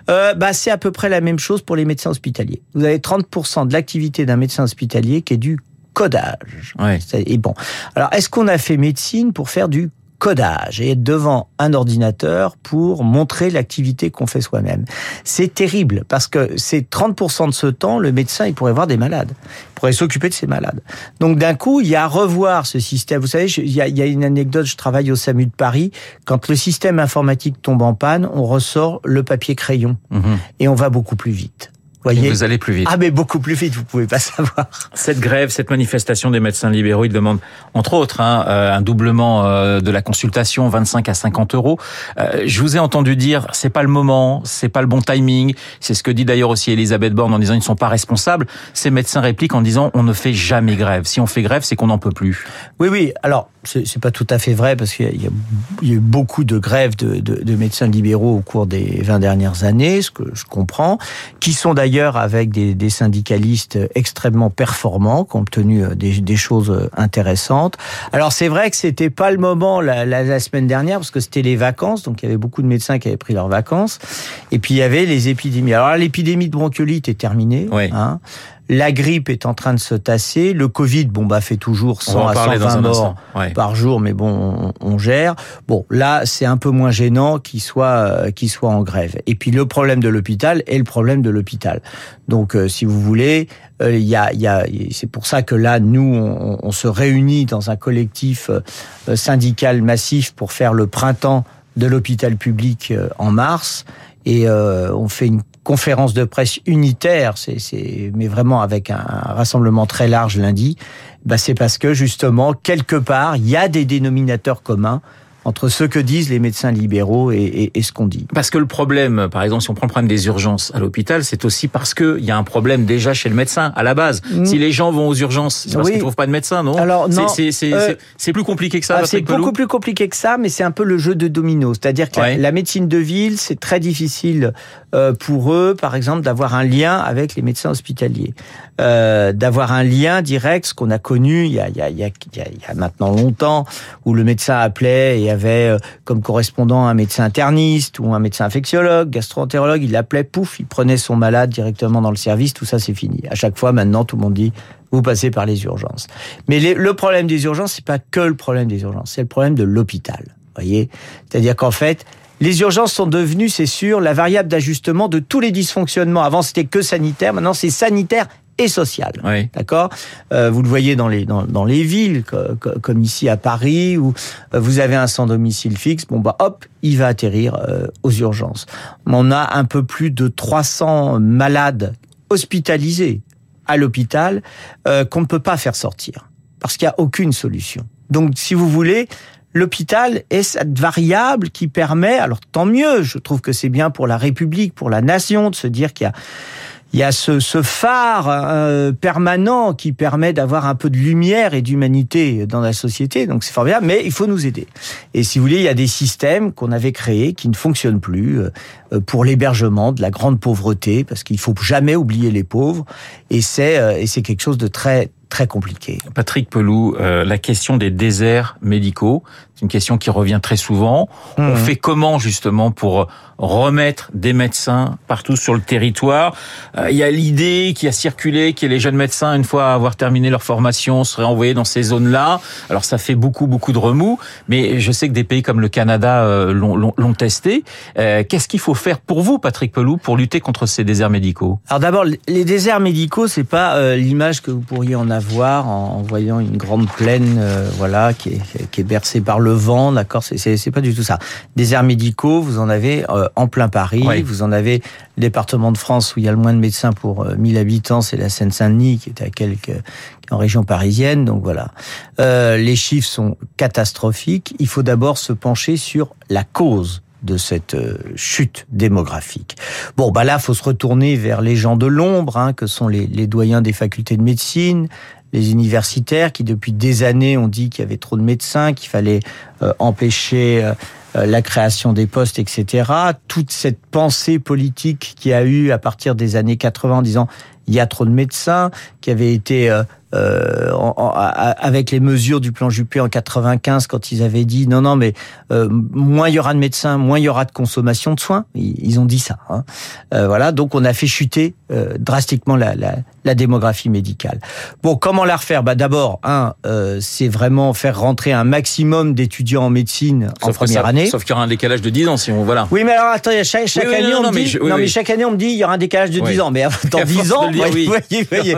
euh, 0.09 0.33
bah, 0.35 0.53
c'est 0.53 0.71
à 0.71 0.79
peu 0.79 0.93
près 0.93 1.09
la 1.09 1.21
même 1.21 1.41
chose 1.41 1.61
pour 1.61 1.75
les 1.75 1.85
médecins 1.85 2.11
hospitaliers. 2.11 2.63
Vous 2.75 2.85
avez 2.85 2.99
30% 2.99 3.67
de 3.67 3.73
l'activité 3.73 4.25
d'un 4.25 4.37
médecin 4.37 4.63
hospitalier 4.63 5.23
qui 5.23 5.35
est 5.35 5.39
du 5.39 5.59
codage. 5.93 6.75
Ouais. 6.79 7.01
Et 7.15 7.39
bon, 7.39 7.55
alors 7.97 8.11
est-ce 8.13 8.29
qu'on 8.29 8.47
a 8.47 8.59
fait 8.59 8.77
médecine 8.77 9.33
pour 9.33 9.51
faire 9.51 9.69
du 9.69 9.91
codage 10.23 10.81
et 10.81 10.93
être 10.93 11.03
devant 11.03 11.49
un 11.59 11.75
ordinateur 11.75 12.57
pour 12.57 13.03
montrer 13.03 13.51
l'activité 13.51 14.13
qu'on 14.13 14.29
fait 14.29 14.41
soi-même. 14.41 14.85
C'est 15.25 15.53
terrible 15.53 16.05
parce 16.07 16.29
que 16.29 16.53
c'est 16.57 16.89
30% 16.89 17.49
de 17.49 17.53
ce 17.53 17.67
temps, 17.67 17.99
le 17.99 18.13
médecin, 18.13 18.47
il 18.47 18.55
pourrait 18.55 18.73
voir 18.73 18.87
des 18.87 18.97
malades. 18.97 19.33
Il 19.33 19.75
pourrait 19.75 19.93
s'occuper 19.93 20.29
de 20.29 20.35
ces 20.35 20.47
malades. 20.47 20.81
Donc 21.19 21.39
d'un 21.41 21.55
coup, 21.55 21.81
il 21.81 21.89
y 21.89 21.97
a 21.97 22.05
à 22.05 22.07
revoir 22.07 22.67
ce 22.67 22.79
système. 22.79 23.21
Vous 23.21 23.27
savez, 23.27 23.47
il 23.47 23.73
y 23.73 23.81
a, 23.81 23.89
il 23.89 23.99
y 23.99 24.03
a 24.03 24.07
une 24.07 24.23
anecdote, 24.23 24.65
je 24.65 24.77
travaille 24.77 25.11
au 25.11 25.17
SAMU 25.17 25.47
de 25.47 25.51
Paris. 25.51 25.91
Quand 26.25 26.49
le 26.49 26.55
système 26.55 27.01
informatique 27.01 27.61
tombe 27.61 27.83
en 27.83 27.95
panne, 27.95 28.29
on 28.33 28.45
ressort 28.45 29.01
le 29.05 29.25
papier 29.25 29.57
crayon 29.57 29.97
mmh. 30.11 30.21
et 30.61 30.69
on 30.69 30.77
va 30.77 30.89
beaucoup 30.89 31.17
plus 31.17 31.33
vite. 31.33 31.73
Voyez 32.05 32.31
vous 32.31 32.43
allez 32.43 32.59
plus 32.59 32.73
vite. 32.73 32.89
Ah, 32.91 32.97
mais 32.97 33.11
beaucoup 33.11 33.39
plus 33.39 33.55
vite, 33.55 33.75
vous 33.75 33.85
pouvez 33.85 34.07
pas 34.07 34.19
savoir. 34.19 34.67
Cette 34.95 35.21
grève, 35.21 35.51
cette 35.51 35.71
manifestation 35.71 36.31
des 36.31 36.41
médecins 36.41 36.71
libéraux, 36.71 37.05
ils 37.05 37.13
demandent, 37.13 37.41
entre 37.75 37.95
autres, 37.95 38.21
hein, 38.21 38.45
un 38.47 38.81
doublement 38.81 39.45
euh, 39.45 39.81
de 39.81 39.91
la 39.91 40.03
consultation, 40.03 40.69
25 40.69 41.09
à 41.09 41.15
50 41.15 41.55
euros. 41.55 41.79
Euh, 42.19 42.43
je 42.47 42.61
vous 42.61 42.77
ai 42.77 42.79
entendu 42.79 43.17
dire, 43.17 43.47
c'est 43.53 43.71
pas 43.71 43.83
le 43.83 43.89
moment, 43.89 44.43
c'est 44.45 44.69
pas 44.69 44.81
le 44.81 44.87
bon 44.87 45.01
timing. 45.01 45.55
C'est 45.81 45.95
ce 45.95 46.03
que 46.03 46.11
dit 46.11 46.25
d'ailleurs 46.25 46.51
aussi 46.51 46.73
Elisabeth 46.73 47.15
Borne 47.15 47.35
en 47.35 47.39
disant 47.39 47.55
ils 47.55 47.59
ne 47.59 47.63
sont 47.63 47.77
pas 47.77 47.89
responsables. 47.89 48.47
Ces 48.75 48.91
médecins 48.91 49.21
répliquent 49.21 49.55
en 49.55 49.63
disant 49.63 49.91
on 49.95 50.03
ne 50.03 50.13
fait 50.13 50.33
jamais 50.33 50.77
grève. 50.77 51.05
Si 51.05 51.21
on 51.21 51.27
fait 51.27 51.43
grève, 51.43 51.63
c'est 51.63 51.77
qu'on 51.77 51.87
n'en 51.87 51.99
peut 51.99 52.11
plus. 52.11 52.45
Oui, 52.79 52.89
oui. 52.89 53.13
Alors, 53.23 53.49
c'est 53.65 54.01
pas 54.01 54.11
tout 54.11 54.27
à 54.29 54.39
fait 54.39 54.55
vrai 54.55 54.77
parce 54.77 54.93
qu'il 54.93 55.15
y, 55.15 55.25
y, 55.83 55.91
a 55.93 55.95
eu 55.95 56.01
beaucoup 56.01 56.45
de 56.45 56.59
grèves 56.59 56.97
de, 56.97 57.21
de, 57.21 57.43
de, 57.43 57.57
médecins 57.57 57.87
libéraux 57.87 58.37
au 58.37 58.41
cours 58.41 58.67
des 58.67 59.01
20 59.03 59.21
dernières 59.21 59.65
années, 59.65 60.03
ce 60.03 60.11
que 60.11 60.25
je 60.35 60.45
comprends, 60.45 60.99
qui 61.41 61.53
sont 61.53 61.73
d'ailleurs 61.73 62.17
avec 62.17 62.51
des, 62.51 62.75
des, 62.75 62.91
syndicalistes 62.91 63.79
extrêmement 63.95 64.51
performants, 64.51 65.25
qui 65.25 65.37
ont 65.37 65.41
obtenu 65.41 65.85
des, 65.95 66.21
des 66.21 66.37
choses 66.37 66.89
intéressantes. 66.97 67.77
Alors 68.13 68.33
c'est 68.33 68.49
vrai 68.49 68.71
que 68.71 68.77
c'était 68.77 69.11
pas 69.11 69.31
le 69.31 69.39
moment 69.39 69.81
la, 69.81 70.05
la, 70.05 70.25
la, 70.25 70.41
semaine 70.41 70.67
dernière 70.67 70.99
parce 70.99 71.11
que 71.11 71.21
c'était 71.21 71.43
les 71.43 71.57
vacances, 71.57 72.03
donc 72.03 72.23
il 72.23 72.27
y 72.27 72.29
avait 72.29 72.39
beaucoup 72.39 72.63
de 72.63 72.67
médecins 72.67 72.99
qui 72.99 73.09
avaient 73.09 73.17
pris 73.17 73.35
leurs 73.35 73.49
vacances, 73.49 73.99
et 74.51 74.59
puis 74.59 74.75
il 74.75 74.79
y 74.79 74.83
avait 74.83 75.07
les 75.07 75.29
épidémies. 75.29 75.75
Alors 75.75 75.97
l'épidémie 75.97 76.47
de 76.47 76.53
bronchiolite 76.53 77.09
est 77.09 77.19
terminée. 77.19 77.69
Oui. 77.71 77.91
Hein. 77.93 78.19
La 78.69 78.93
grippe 78.93 79.29
est 79.29 79.45
en 79.45 79.55
train 79.55 79.75
de 79.75 79.81
se 79.81 79.95
tasser. 79.95 80.53
Le 80.53 80.69
Covid, 80.69 81.07
bon, 81.07 81.27
bah, 81.27 81.41
fait 81.41 81.57
toujours 81.57 82.03
100 82.03 82.29
à 82.29 82.35
120 82.35 82.81
morts 82.81 83.17
ouais. 83.35 83.51
par 83.51 83.75
jour, 83.75 84.01
mais 84.01 84.13
bon, 84.13 84.73
on, 84.81 84.95
on 84.95 84.99
gère. 84.99 85.35
Bon, 85.67 85.85
là, 85.91 86.23
c'est 86.25 86.47
un 86.47 86.57
peu 86.57 86.71
moins 86.71 86.91
gênant 86.91 87.39
qu'il 87.39 87.61
soit, 87.61 87.87
euh, 87.87 88.31
qu'il 88.31 88.49
soit 88.49 88.71
en 88.71 88.83
grève. 88.83 89.17
Et 89.27 89.35
puis, 89.35 89.51
le 89.51 89.67
problème 89.67 90.01
de 90.01 90.09
l'hôpital 90.09 90.63
est 90.67 90.79
le 90.79 90.85
problème 90.85 91.23
de 91.23 91.31
l'hôpital. 91.31 91.83
Donc, 92.29 92.55
euh, 92.55 92.69
si 92.69 92.85
vous 92.85 93.01
voulez, 93.01 93.49
il 93.81 93.87
euh, 93.87 93.99
y 93.99 94.17
a, 94.17 94.33
y 94.33 94.47
a, 94.47 94.65
c'est 94.93 95.09
pour 95.09 95.27
ça 95.27 95.43
que 95.43 95.57
là, 95.57 95.81
nous, 95.81 96.15
on, 96.15 96.59
on, 96.63 96.73
se 96.73 96.87
réunit 96.87 97.47
dans 97.47 97.71
un 97.71 97.77
collectif 97.77 98.51
syndical 99.15 99.83
massif 99.83 100.33
pour 100.33 100.53
faire 100.53 100.73
le 100.73 100.87
printemps 100.87 101.45
de 101.77 101.87
l'hôpital 101.87 102.37
public 102.37 102.95
en 103.19 103.33
mars. 103.33 103.85
Et 104.25 104.49
on 104.49 105.09
fait 105.09 105.27
une 105.27 105.43
conférence 105.65 106.15
de 106.15 106.25
presse 106.25 106.59
unitaire, 106.67 107.35
c'est, 107.37 108.11
mais 108.15 108.29
vraiment 108.29 108.63
avec 108.63 108.91
un, 108.91 108.97
un, 108.97 109.33
rassemblement 109.35 109.87
très 109.87 110.09
large 110.09 110.37
lundi, 110.37 110.77
bah 111.25 111.39
c'est 111.39 111.55
parce 111.55 111.79
que 111.79 111.95
justement, 111.95 112.53
quelque 112.53 112.97
part, 112.97 113.37
il 113.37 113.49
y 113.49 113.57
a 113.57 113.69
des 113.69 113.85
dénominateurs 113.85 114.63
communs 114.63 115.01
entre 115.45 115.69
ce 115.69 115.85
que 115.85 115.99
disent 115.99 116.31
les 116.31 116.39
médecins 116.39 116.71
libéraux 116.71 117.33
et, 117.33 117.71
ce 117.83 117.93
qu'on 117.93 118.07
dit. 118.07 118.27
Parce 118.33 118.51
que 118.51 118.59
le 118.59 118.67
problème, 118.67 119.29
par 119.31 119.43
exemple, 119.43 119.63
si 119.63 119.71
on 119.71 119.75
prend 119.75 119.87
le 119.87 119.91
problème 119.91 120.09
des 120.09 120.27
urgences 120.27 120.73
à 120.75 120.79
l'hôpital, 120.79 121.25
c'est 121.25 121.45
aussi 121.45 121.69
parce 121.69 121.95
qu'il 121.95 122.21
y 122.21 122.31
a 122.31 122.37
un 122.37 122.45
problème 122.45 122.85
déjà 122.85 123.13
chez 123.13 123.29
le 123.29 123.35
médecin 123.35 123.73
à 123.75 123.83
la 123.83 123.95
base. 123.95 124.23
Mm. 124.31 124.45
Si 124.45 124.59
les 124.59 124.71
gens 124.71 124.93
vont 124.93 125.09
aux 125.09 125.15
urgences, 125.15 125.67
c'est 125.69 125.75
parce 125.75 125.91
qu'ils 125.91 125.99
trouvent 125.99 126.15
pas 126.15 126.27
de 126.27 126.33
médecin, 126.33 126.63
non? 126.63 126.77
Alors 126.77 127.09
non, 127.09 127.27
euh, 127.39 127.95
c'est 128.17 128.33
plus 128.33 128.45
compliqué 128.45 128.79
que 128.81 128.87
ça. 128.87 129.01
Ah, 129.03 129.07
c'est 129.07 129.23
beaucoup 129.23 129.53
plus 129.53 129.67
compliqué 129.67 130.09
que 130.09 130.17
ça, 130.17 130.39
mais 130.39 130.49
c'est 130.49 130.65
un 130.65 130.71
peu 130.71 130.85
le 130.85 130.99
jeu 130.99 131.15
de 131.15 131.29
domino. 131.29 131.75
C'est-à-dire 131.75 132.11
que 132.11 132.21
la, 132.21 132.53
médecine 132.53 132.87
de 132.87 132.99
ville, 132.99 133.39
c'est 133.39 133.59
très 133.59 133.81
difficile 133.81 134.53
pour 135.19 135.53
eux, 135.53 135.75
par 135.79 135.95
exemple, 135.95 136.23
d'avoir 136.23 136.55
un 136.55 136.65
lien 136.65 136.97
avec 136.99 137.35
les 137.35 137.43
médecins 137.43 137.71
hospitaliers, 137.71 138.35
euh, 138.81 139.33
d'avoir 139.33 139.73
un 139.73 139.83
lien 139.83 140.23
direct, 140.23 140.67
ce 140.67 140.75
qu'on 140.75 140.91
a 140.91 140.99
connu 140.99 141.45
il 141.45 141.53
y 141.53 141.61
a, 141.61 141.69
il 141.69 141.77
y 141.77 141.83
a, 141.83 141.89
il 141.89 141.99
y 141.99 142.07
a 142.67 142.75
maintenant 142.75 143.11
longtemps, 143.11 143.67
où 144.05 144.15
le 144.15 144.25
médecin 144.25 144.57
appelait 144.57 145.21
et 145.21 145.31
avait 145.31 145.69
euh, 145.69 145.79
comme 146.05 146.23
correspondant 146.23 146.87
un 146.87 146.95
médecin 146.95 147.25
interniste 147.25 147.99
ou 147.99 148.15
un 148.15 148.19
médecin 148.19 148.47
infectiologue, 148.47 149.11
gastroentérologue, 149.11 149.83
il 149.83 149.93
l'appelait, 149.93 150.25
pouf, 150.25 150.59
il 150.59 150.67
prenait 150.67 150.97
son 150.97 151.17
malade 151.17 151.51
directement 151.51 152.01
dans 152.01 152.11
le 152.11 152.17
service, 152.17 152.55
tout 152.55 152.65
ça 152.65 152.79
c'est 152.79 152.95
fini. 152.95 153.23
À 153.31 153.35
chaque 153.35 153.59
fois 153.59 153.73
maintenant, 153.73 154.05
tout 154.05 154.17
le 154.17 154.23
monde 154.23 154.35
dit 154.35 154.53
vous 154.91 155.03
passez 155.03 155.31
par 155.31 155.47
les 155.47 155.65
urgences. 155.65 156.07
Mais 156.49 156.75
le 156.75 156.95
problème 156.95 157.27
des 157.27 157.45
urgences, 157.45 157.75
c'est 157.75 157.85
pas 157.85 157.99
que 157.99 158.21
le 158.21 158.35
problème 158.35 158.69
des 158.69 158.83
urgences, 158.83 159.13
c'est 159.13 159.23
le 159.23 159.29
problème 159.29 159.55
de 159.55 159.65
l'hôpital. 159.65 160.25
Voyez, 160.55 160.91
c'est-à-dire 161.29 161.57
qu'en 161.57 161.71
fait, 161.71 162.05
les 162.43 162.61
urgences 162.61 162.93
sont 162.93 163.07
devenues, 163.07 163.49
c'est 163.49 163.67
sûr, 163.67 164.01
la 164.01 164.15
variable 164.15 164.49
d'ajustement 164.49 165.09
de 165.09 165.21
tous 165.21 165.39
les 165.39 165.53
dysfonctionnements. 165.53 166.25
Avant, 166.25 166.43
c'était 166.43 166.65
que 166.65 166.83
sanitaire. 166.83 167.33
Maintenant, 167.33 167.55
c'est 167.55 167.71
sanitaire 167.71 168.27
et 168.59 168.67
social. 168.67 169.13
D'accord? 169.55 169.91
Euh, 170.33 170.51
Vous 170.51 170.61
le 170.61 170.69
voyez 170.69 170.97
dans 170.97 171.07
les, 171.07 171.25
dans, 171.25 171.65
les 171.65 171.85
villes, 171.85 172.25
comme 172.25 173.01
ici 173.01 173.29
à 173.29 173.37
Paris, 173.37 173.97
où 173.97 174.13
euh, 174.55 174.59
vous 174.59 174.81
avez 174.81 174.97
un 174.97 175.07
sans 175.07 175.27
domicile 175.27 175.79
fixe, 175.79 176.05
bon 176.05 176.19
bah 176.19 176.35
hop, 176.41 176.65
il 176.83 176.99
va 176.99 177.07
atterrir 177.07 177.55
euh, 177.55 177.87
aux 178.03 178.11
urgences. 178.11 178.67
On 179.07 179.31
a 179.31 179.57
un 179.57 179.65
peu 179.65 179.85
plus 179.85 180.11
de 180.11 180.27
300 180.27 181.21
malades 181.21 181.95
hospitalisés 182.29 183.21
à 183.67 183.77
l'hôpital 183.77 184.43
qu'on 184.85 185.21
ne 185.21 185.27
peut 185.27 185.39
pas 185.39 185.57
faire 185.57 185.77
sortir, 185.77 186.29
parce 186.59 186.77
qu'il 186.77 186.87
n'y 186.87 186.91
a 186.91 186.99
aucune 186.99 187.33
solution. 187.33 187.87
Donc, 188.11 188.33
si 188.35 188.55
vous 188.55 188.69
voulez, 188.69 189.07
l'hôpital 189.53 190.23
est 190.31 190.43
cette 190.43 190.79
variable 190.79 191.51
qui 191.51 191.69
permet, 191.69 192.19
alors 192.19 192.41
tant 192.53 192.67
mieux, 192.67 193.03
je 193.03 193.19
trouve 193.19 193.41
que 193.41 193.53
c'est 193.53 193.69
bien 193.69 193.91
pour 193.91 194.07
la 194.07 194.17
République, 194.17 194.75
pour 194.75 194.91
la 194.91 195.03
nation, 195.03 195.51
de 195.51 195.55
se 195.55 195.67
dire 195.67 195.93
qu'il 195.93 196.05
y 196.07 196.09
a 196.09 196.13
il 196.93 196.99
y 196.99 197.03
a 197.03 197.11
ce, 197.11 197.41
ce 197.41 197.63
phare 197.63 198.27
euh, 198.29 198.93
permanent 198.93 199.73
qui 199.73 199.93
permet 199.93 200.35
d'avoir 200.35 200.67
un 200.67 200.75
peu 200.75 200.91
de 200.91 200.97
lumière 200.99 201.55
et 201.55 201.63
d'humanité 201.63 202.47
dans 202.47 202.61
la 202.61 202.75
société. 202.75 203.27
Donc 203.27 203.45
c'est 203.45 203.53
formidable, 203.53 203.87
mais 203.87 204.03
il 204.05 204.13
faut 204.13 204.27
nous 204.27 204.47
aider. 204.47 204.67
Et 205.15 205.23
si 205.23 205.39
vous 205.39 205.47
voulez, 205.47 205.57
il 205.57 205.63
y 205.63 205.69
a 205.69 205.75
des 205.75 205.87
systèmes 205.87 206.53
qu'on 206.53 206.71
avait 206.71 206.93
créés 206.93 207.33
qui 207.33 207.49
ne 207.49 207.55
fonctionnent 207.55 208.01
plus 208.01 208.41
euh, 208.41 209.01
pour 209.07 209.25
l'hébergement 209.25 209.93
de 209.93 210.03
la 210.03 210.11
grande 210.11 210.39
pauvreté, 210.39 211.05
parce 211.05 211.23
qu'il 211.25 211.39
faut 211.39 211.55
jamais 211.63 211.97
oublier 211.97 212.31
les 212.31 212.45
pauvres. 212.45 212.85
Et 213.31 213.41
c'est 213.41 213.79
euh, 213.79 213.97
et 213.97 214.07
c'est 214.07 214.21
quelque 214.21 214.43
chose 214.43 214.59
de 214.59 214.67
très 214.67 215.11
très 215.33 215.47
compliqué. 215.47 215.97
Patrick 216.15 216.51
Pelou, 216.51 216.95
la 216.99 217.39
question 217.39 217.79
des 217.79 217.91
déserts 217.91 218.59
médicaux, 218.61 219.23
c'est 219.63 219.67
une 219.67 219.71
question 219.71 219.97
qui 219.97 220.11
revient 220.11 220.41
très 220.43 220.57
souvent. 220.57 221.09
On 221.39 221.53
mmh. 221.53 221.57
fait 221.57 221.77
comment 221.77 222.19
justement 222.19 222.73
pour 222.73 223.07
remettre 223.39 224.11
des 224.13 224.33
médecins 224.33 224.99
partout 225.07 225.37
sur 225.37 225.55
le 225.55 225.61
territoire? 225.61 226.35
Euh, 226.77 226.91
il 226.91 226.97
y 226.97 227.05
a 227.05 227.11
l'idée 227.11 227.73
qui 227.77 227.87
a 227.87 227.93
circulé 227.93 228.55
que 228.55 228.67
les 228.67 228.81
jeunes 228.81 228.97
médecins, 228.97 229.35
une 229.35 229.45
fois 229.45 229.73
avoir 229.73 229.95
terminé 229.95 230.31
leur 230.31 230.43
formation, 230.43 231.05
seraient 231.05 231.27
envoyés 231.27 231.55
dans 231.55 231.65
ces 231.65 231.83
zones-là. 231.85 232.41
Alors 232.71 232.85
ça 232.85 232.99
fait 232.99 233.15
beaucoup, 233.15 233.47
beaucoup 233.47 233.73
de 233.73 233.79
remous, 233.79 234.19
mais 234.49 234.81
je 234.81 234.91
sais 234.91 235.09
que 235.09 235.13
des 235.13 235.23
pays 235.23 235.43
comme 235.43 235.61
le 235.61 235.69
Canada 235.69 236.25
euh, 236.25 236.53
l'ont 236.53 237.15
testé. 237.15 237.63
Euh, 237.99 238.25
qu'est-ce 238.29 238.49
qu'il 238.49 238.61
faut 238.61 238.75
faire 238.75 238.99
pour 238.99 239.23
vous, 239.23 239.39
Patrick 239.39 239.73
Pelou, 239.73 239.97
pour 239.97 240.17
lutter 240.17 240.41
contre 240.41 240.67
ces 240.67 240.83
déserts 240.83 241.11
médicaux? 241.11 241.61
Alors 241.69 241.81
d'abord, 241.81 242.05
les 242.05 242.45
déserts 242.45 242.81
médicaux, 242.81 243.29
c'est 243.29 243.45
pas 243.45 243.95
l'image 243.95 244.41
que 244.43 244.51
vous 244.51 244.61
pourriez 244.61 244.97
en 244.97 245.09
avoir 245.09 245.69
en, 245.69 246.03
voyant 246.03 246.41
une 246.41 246.57
grande 246.57 246.89
plaine, 246.89 247.41
voilà, 247.79 248.13
qui 248.13 248.31
est, 248.31 248.71
qui 248.71 248.81
est 248.81 248.85
bercée 248.85 249.21
par 249.21 249.39
le 249.39 249.52
vent, 249.53 249.93
d'accord 249.93 250.23
C'est 250.25 250.71
pas 250.71 250.81
du 250.81 250.95
tout 250.95 251.03
ça. 251.03 251.19
Déserts 251.57 251.83
médicaux, 251.83 252.41
vous 252.41 252.59
en 252.59 252.69
avez 252.69 253.05
en 253.37 253.49
plein 253.49 253.69
Paris. 253.69 254.23
Vous 254.23 254.43
en 254.43 254.53
avez 254.53 254.83
le 255.17 255.21
département 255.21 255.73
de 255.73 255.79
France 255.79 256.15
où 256.15 256.21
il 256.21 256.25
y 256.25 256.29
a 256.29 256.33
le 256.33 256.37
moins 256.37 256.55
de 256.55 256.59
médecins 256.59 256.93
pour 256.93 257.25
1000 257.25 257.57
euh, 257.57 257.61
habitants, 257.61 258.01
c'est 258.01 258.17
la 258.17 258.29
Seine-Saint-Denis 258.29 258.99
qui 258.99 259.11
est 259.11 259.23
à 259.23 259.31
quelques 259.31 259.73
en 260.31 260.39
région 260.39 260.65
parisienne. 260.65 261.25
Donc 261.25 261.43
voilà, 261.43 261.73
euh, 262.21 262.57
les 262.57 262.77
chiffres 262.77 263.09
sont 263.09 263.37
catastrophiques. 263.57 264.55
Il 264.59 264.69
faut 264.69 264.83
d'abord 264.83 265.19
se 265.19 265.33
pencher 265.33 265.77
sur 265.77 266.15
la 266.31 266.45
cause 266.45 267.03
de 267.23 267.37
cette 267.37 267.75
euh, 267.75 267.99
chute 268.17 268.67
démographique. 268.71 269.57
Bon, 269.97 270.11
bah 270.11 270.25
là, 270.25 270.41
faut 270.41 270.55
se 270.55 270.63
retourner 270.63 271.15
vers 271.15 271.41
les 271.41 271.55
gens 271.55 271.77
de 271.77 271.87
l'ombre, 271.87 272.37
hein, 272.37 272.53
que 272.53 272.67
sont 272.67 272.89
les, 272.89 273.07
les, 273.07 273.29
doyens 273.29 273.63
des 273.63 273.73
facultés 273.73 274.17
de 274.17 274.23
médecine, 274.23 274.89
les 275.33 275.53
universitaires 275.53 276.33
qui 276.33 276.45
depuis 276.45 276.73
des 276.73 277.03
années 277.03 277.37
ont 277.37 277.49
dit 277.49 277.71
qu'il 277.71 277.83
y 277.83 277.87
avait 277.87 277.97
trop 277.97 278.17
de 278.17 278.23
médecins, 278.23 278.73
qu'il 278.73 278.89
fallait 278.89 279.21
empêcher 279.79 280.73
euh, 281.17 281.27
la 281.27 281.43
création 281.43 281.93
des 281.93 282.07
postes, 282.07 282.39
etc. 282.39 282.91
Toute 283.29 283.51
cette 283.51 283.79
pensée 283.91 284.39
politique 284.39 285.15
qui 285.19 285.33
a 285.33 285.43
eu 285.43 285.71
à 285.71 285.79
partir 285.79 286.15
des 286.15 286.37
années 286.37 286.57
80 286.57 286.99
en 286.99 287.03
disant 287.03 287.29
il 287.67 287.75
y 287.75 287.81
a 287.81 287.87
trop 287.87 288.05
de 288.05 288.11
médecins, 288.11 288.71
qui 289.01 289.11
avait 289.11 289.35
été 289.35 289.71
euh, 289.71 289.85
euh, 290.15 290.71
avec 291.59 291.91
les 291.91 292.01
mesures 292.01 292.41
du 292.41 292.53
plan 292.53 292.69
Juppé 292.69 293.01
en 293.01 293.09
95 293.09 293.87
quand 293.87 294.13
ils 294.13 294.23
avaient 294.23 294.45
dit 294.45 294.67
non 294.67 294.83
non 294.83 294.95
mais 294.95 295.15
euh, 295.51 295.69
moins 295.71 296.29
il 296.29 296.35
y 296.35 296.39
aura 296.39 296.53
de 296.53 296.59
médecins, 296.59 296.99
moins 296.99 297.19
il 297.19 297.23
y 297.23 297.29
aura 297.29 297.45
de 297.47 297.53
consommation 297.53 298.15
de 298.15 298.21
soins. 298.21 298.45
Ils, 298.55 299.01
ont 299.01 299.07
dit 299.07 299.19
ça. 299.19 299.39
Hein. 299.49 299.65
Euh, 300.13 300.27
voilà, 300.27 300.53
donc 300.53 300.75
on 300.75 300.85
a 300.85 300.93
fait 300.93 301.07
chuter 301.07 301.55
euh, 301.71 301.97
drastiquement 301.99 302.57
la, 302.57 302.75
la, 302.75 302.97
la, 303.25 303.35
démographie 303.35 303.89
médicale. 303.89 304.41
Bon, 304.83 304.97
comment 304.97 305.25
la 305.25 305.37
refaire? 305.37 305.63
Bah 305.63 305.75
d'abord, 305.75 306.21
un, 306.23 306.55
euh, 306.67 306.99
c'est 307.01 307.29
vraiment 307.29 307.75
faire 307.75 307.99
rentrer 307.99 308.33
un 308.33 308.45
maximum 308.45 309.15
d'étudiants 309.15 309.65
en 309.65 309.71
médecine 309.71 310.33
en 310.43 310.53
première 310.53 310.87
année. 310.87 311.07
Sauf 311.07 311.25
qu'il 311.25 311.31
y 311.31 311.33
aura 311.35 311.45
un 311.45 311.49
décalage 311.49 311.83
de 311.83 311.91
10 311.91 312.09
ans 312.09 312.17
si 312.17 312.31
on 312.31 312.45
voilà. 312.45 312.69
Oui, 312.71 312.85
mais 312.85 312.93
alors 312.93 313.13
attendez, 313.13 313.45
chaque, 313.45 313.67
chaque 313.69 313.87
année 313.87 314.15
on 314.15 314.31
me 314.31 314.45
dit 314.45 314.59
non, 314.63 314.77
mais 314.77 314.87
chaque 314.87 315.11
année 315.11 315.25
on 315.25 315.33
me 315.33 315.37
dit 315.37 315.47
il 315.47 315.57
y 315.57 315.65
aura 315.65 315.75
un 315.75 315.79
décalage 315.79 316.11
de 316.11 316.21
10 316.21 316.41
ans, 316.41 316.51
mais 316.51 316.65
dans 316.91 317.05
10 317.05 317.33
ans, 317.33 317.51
voyez, 317.53 317.87
voyez, 317.87 318.25
voyez, 318.25 318.57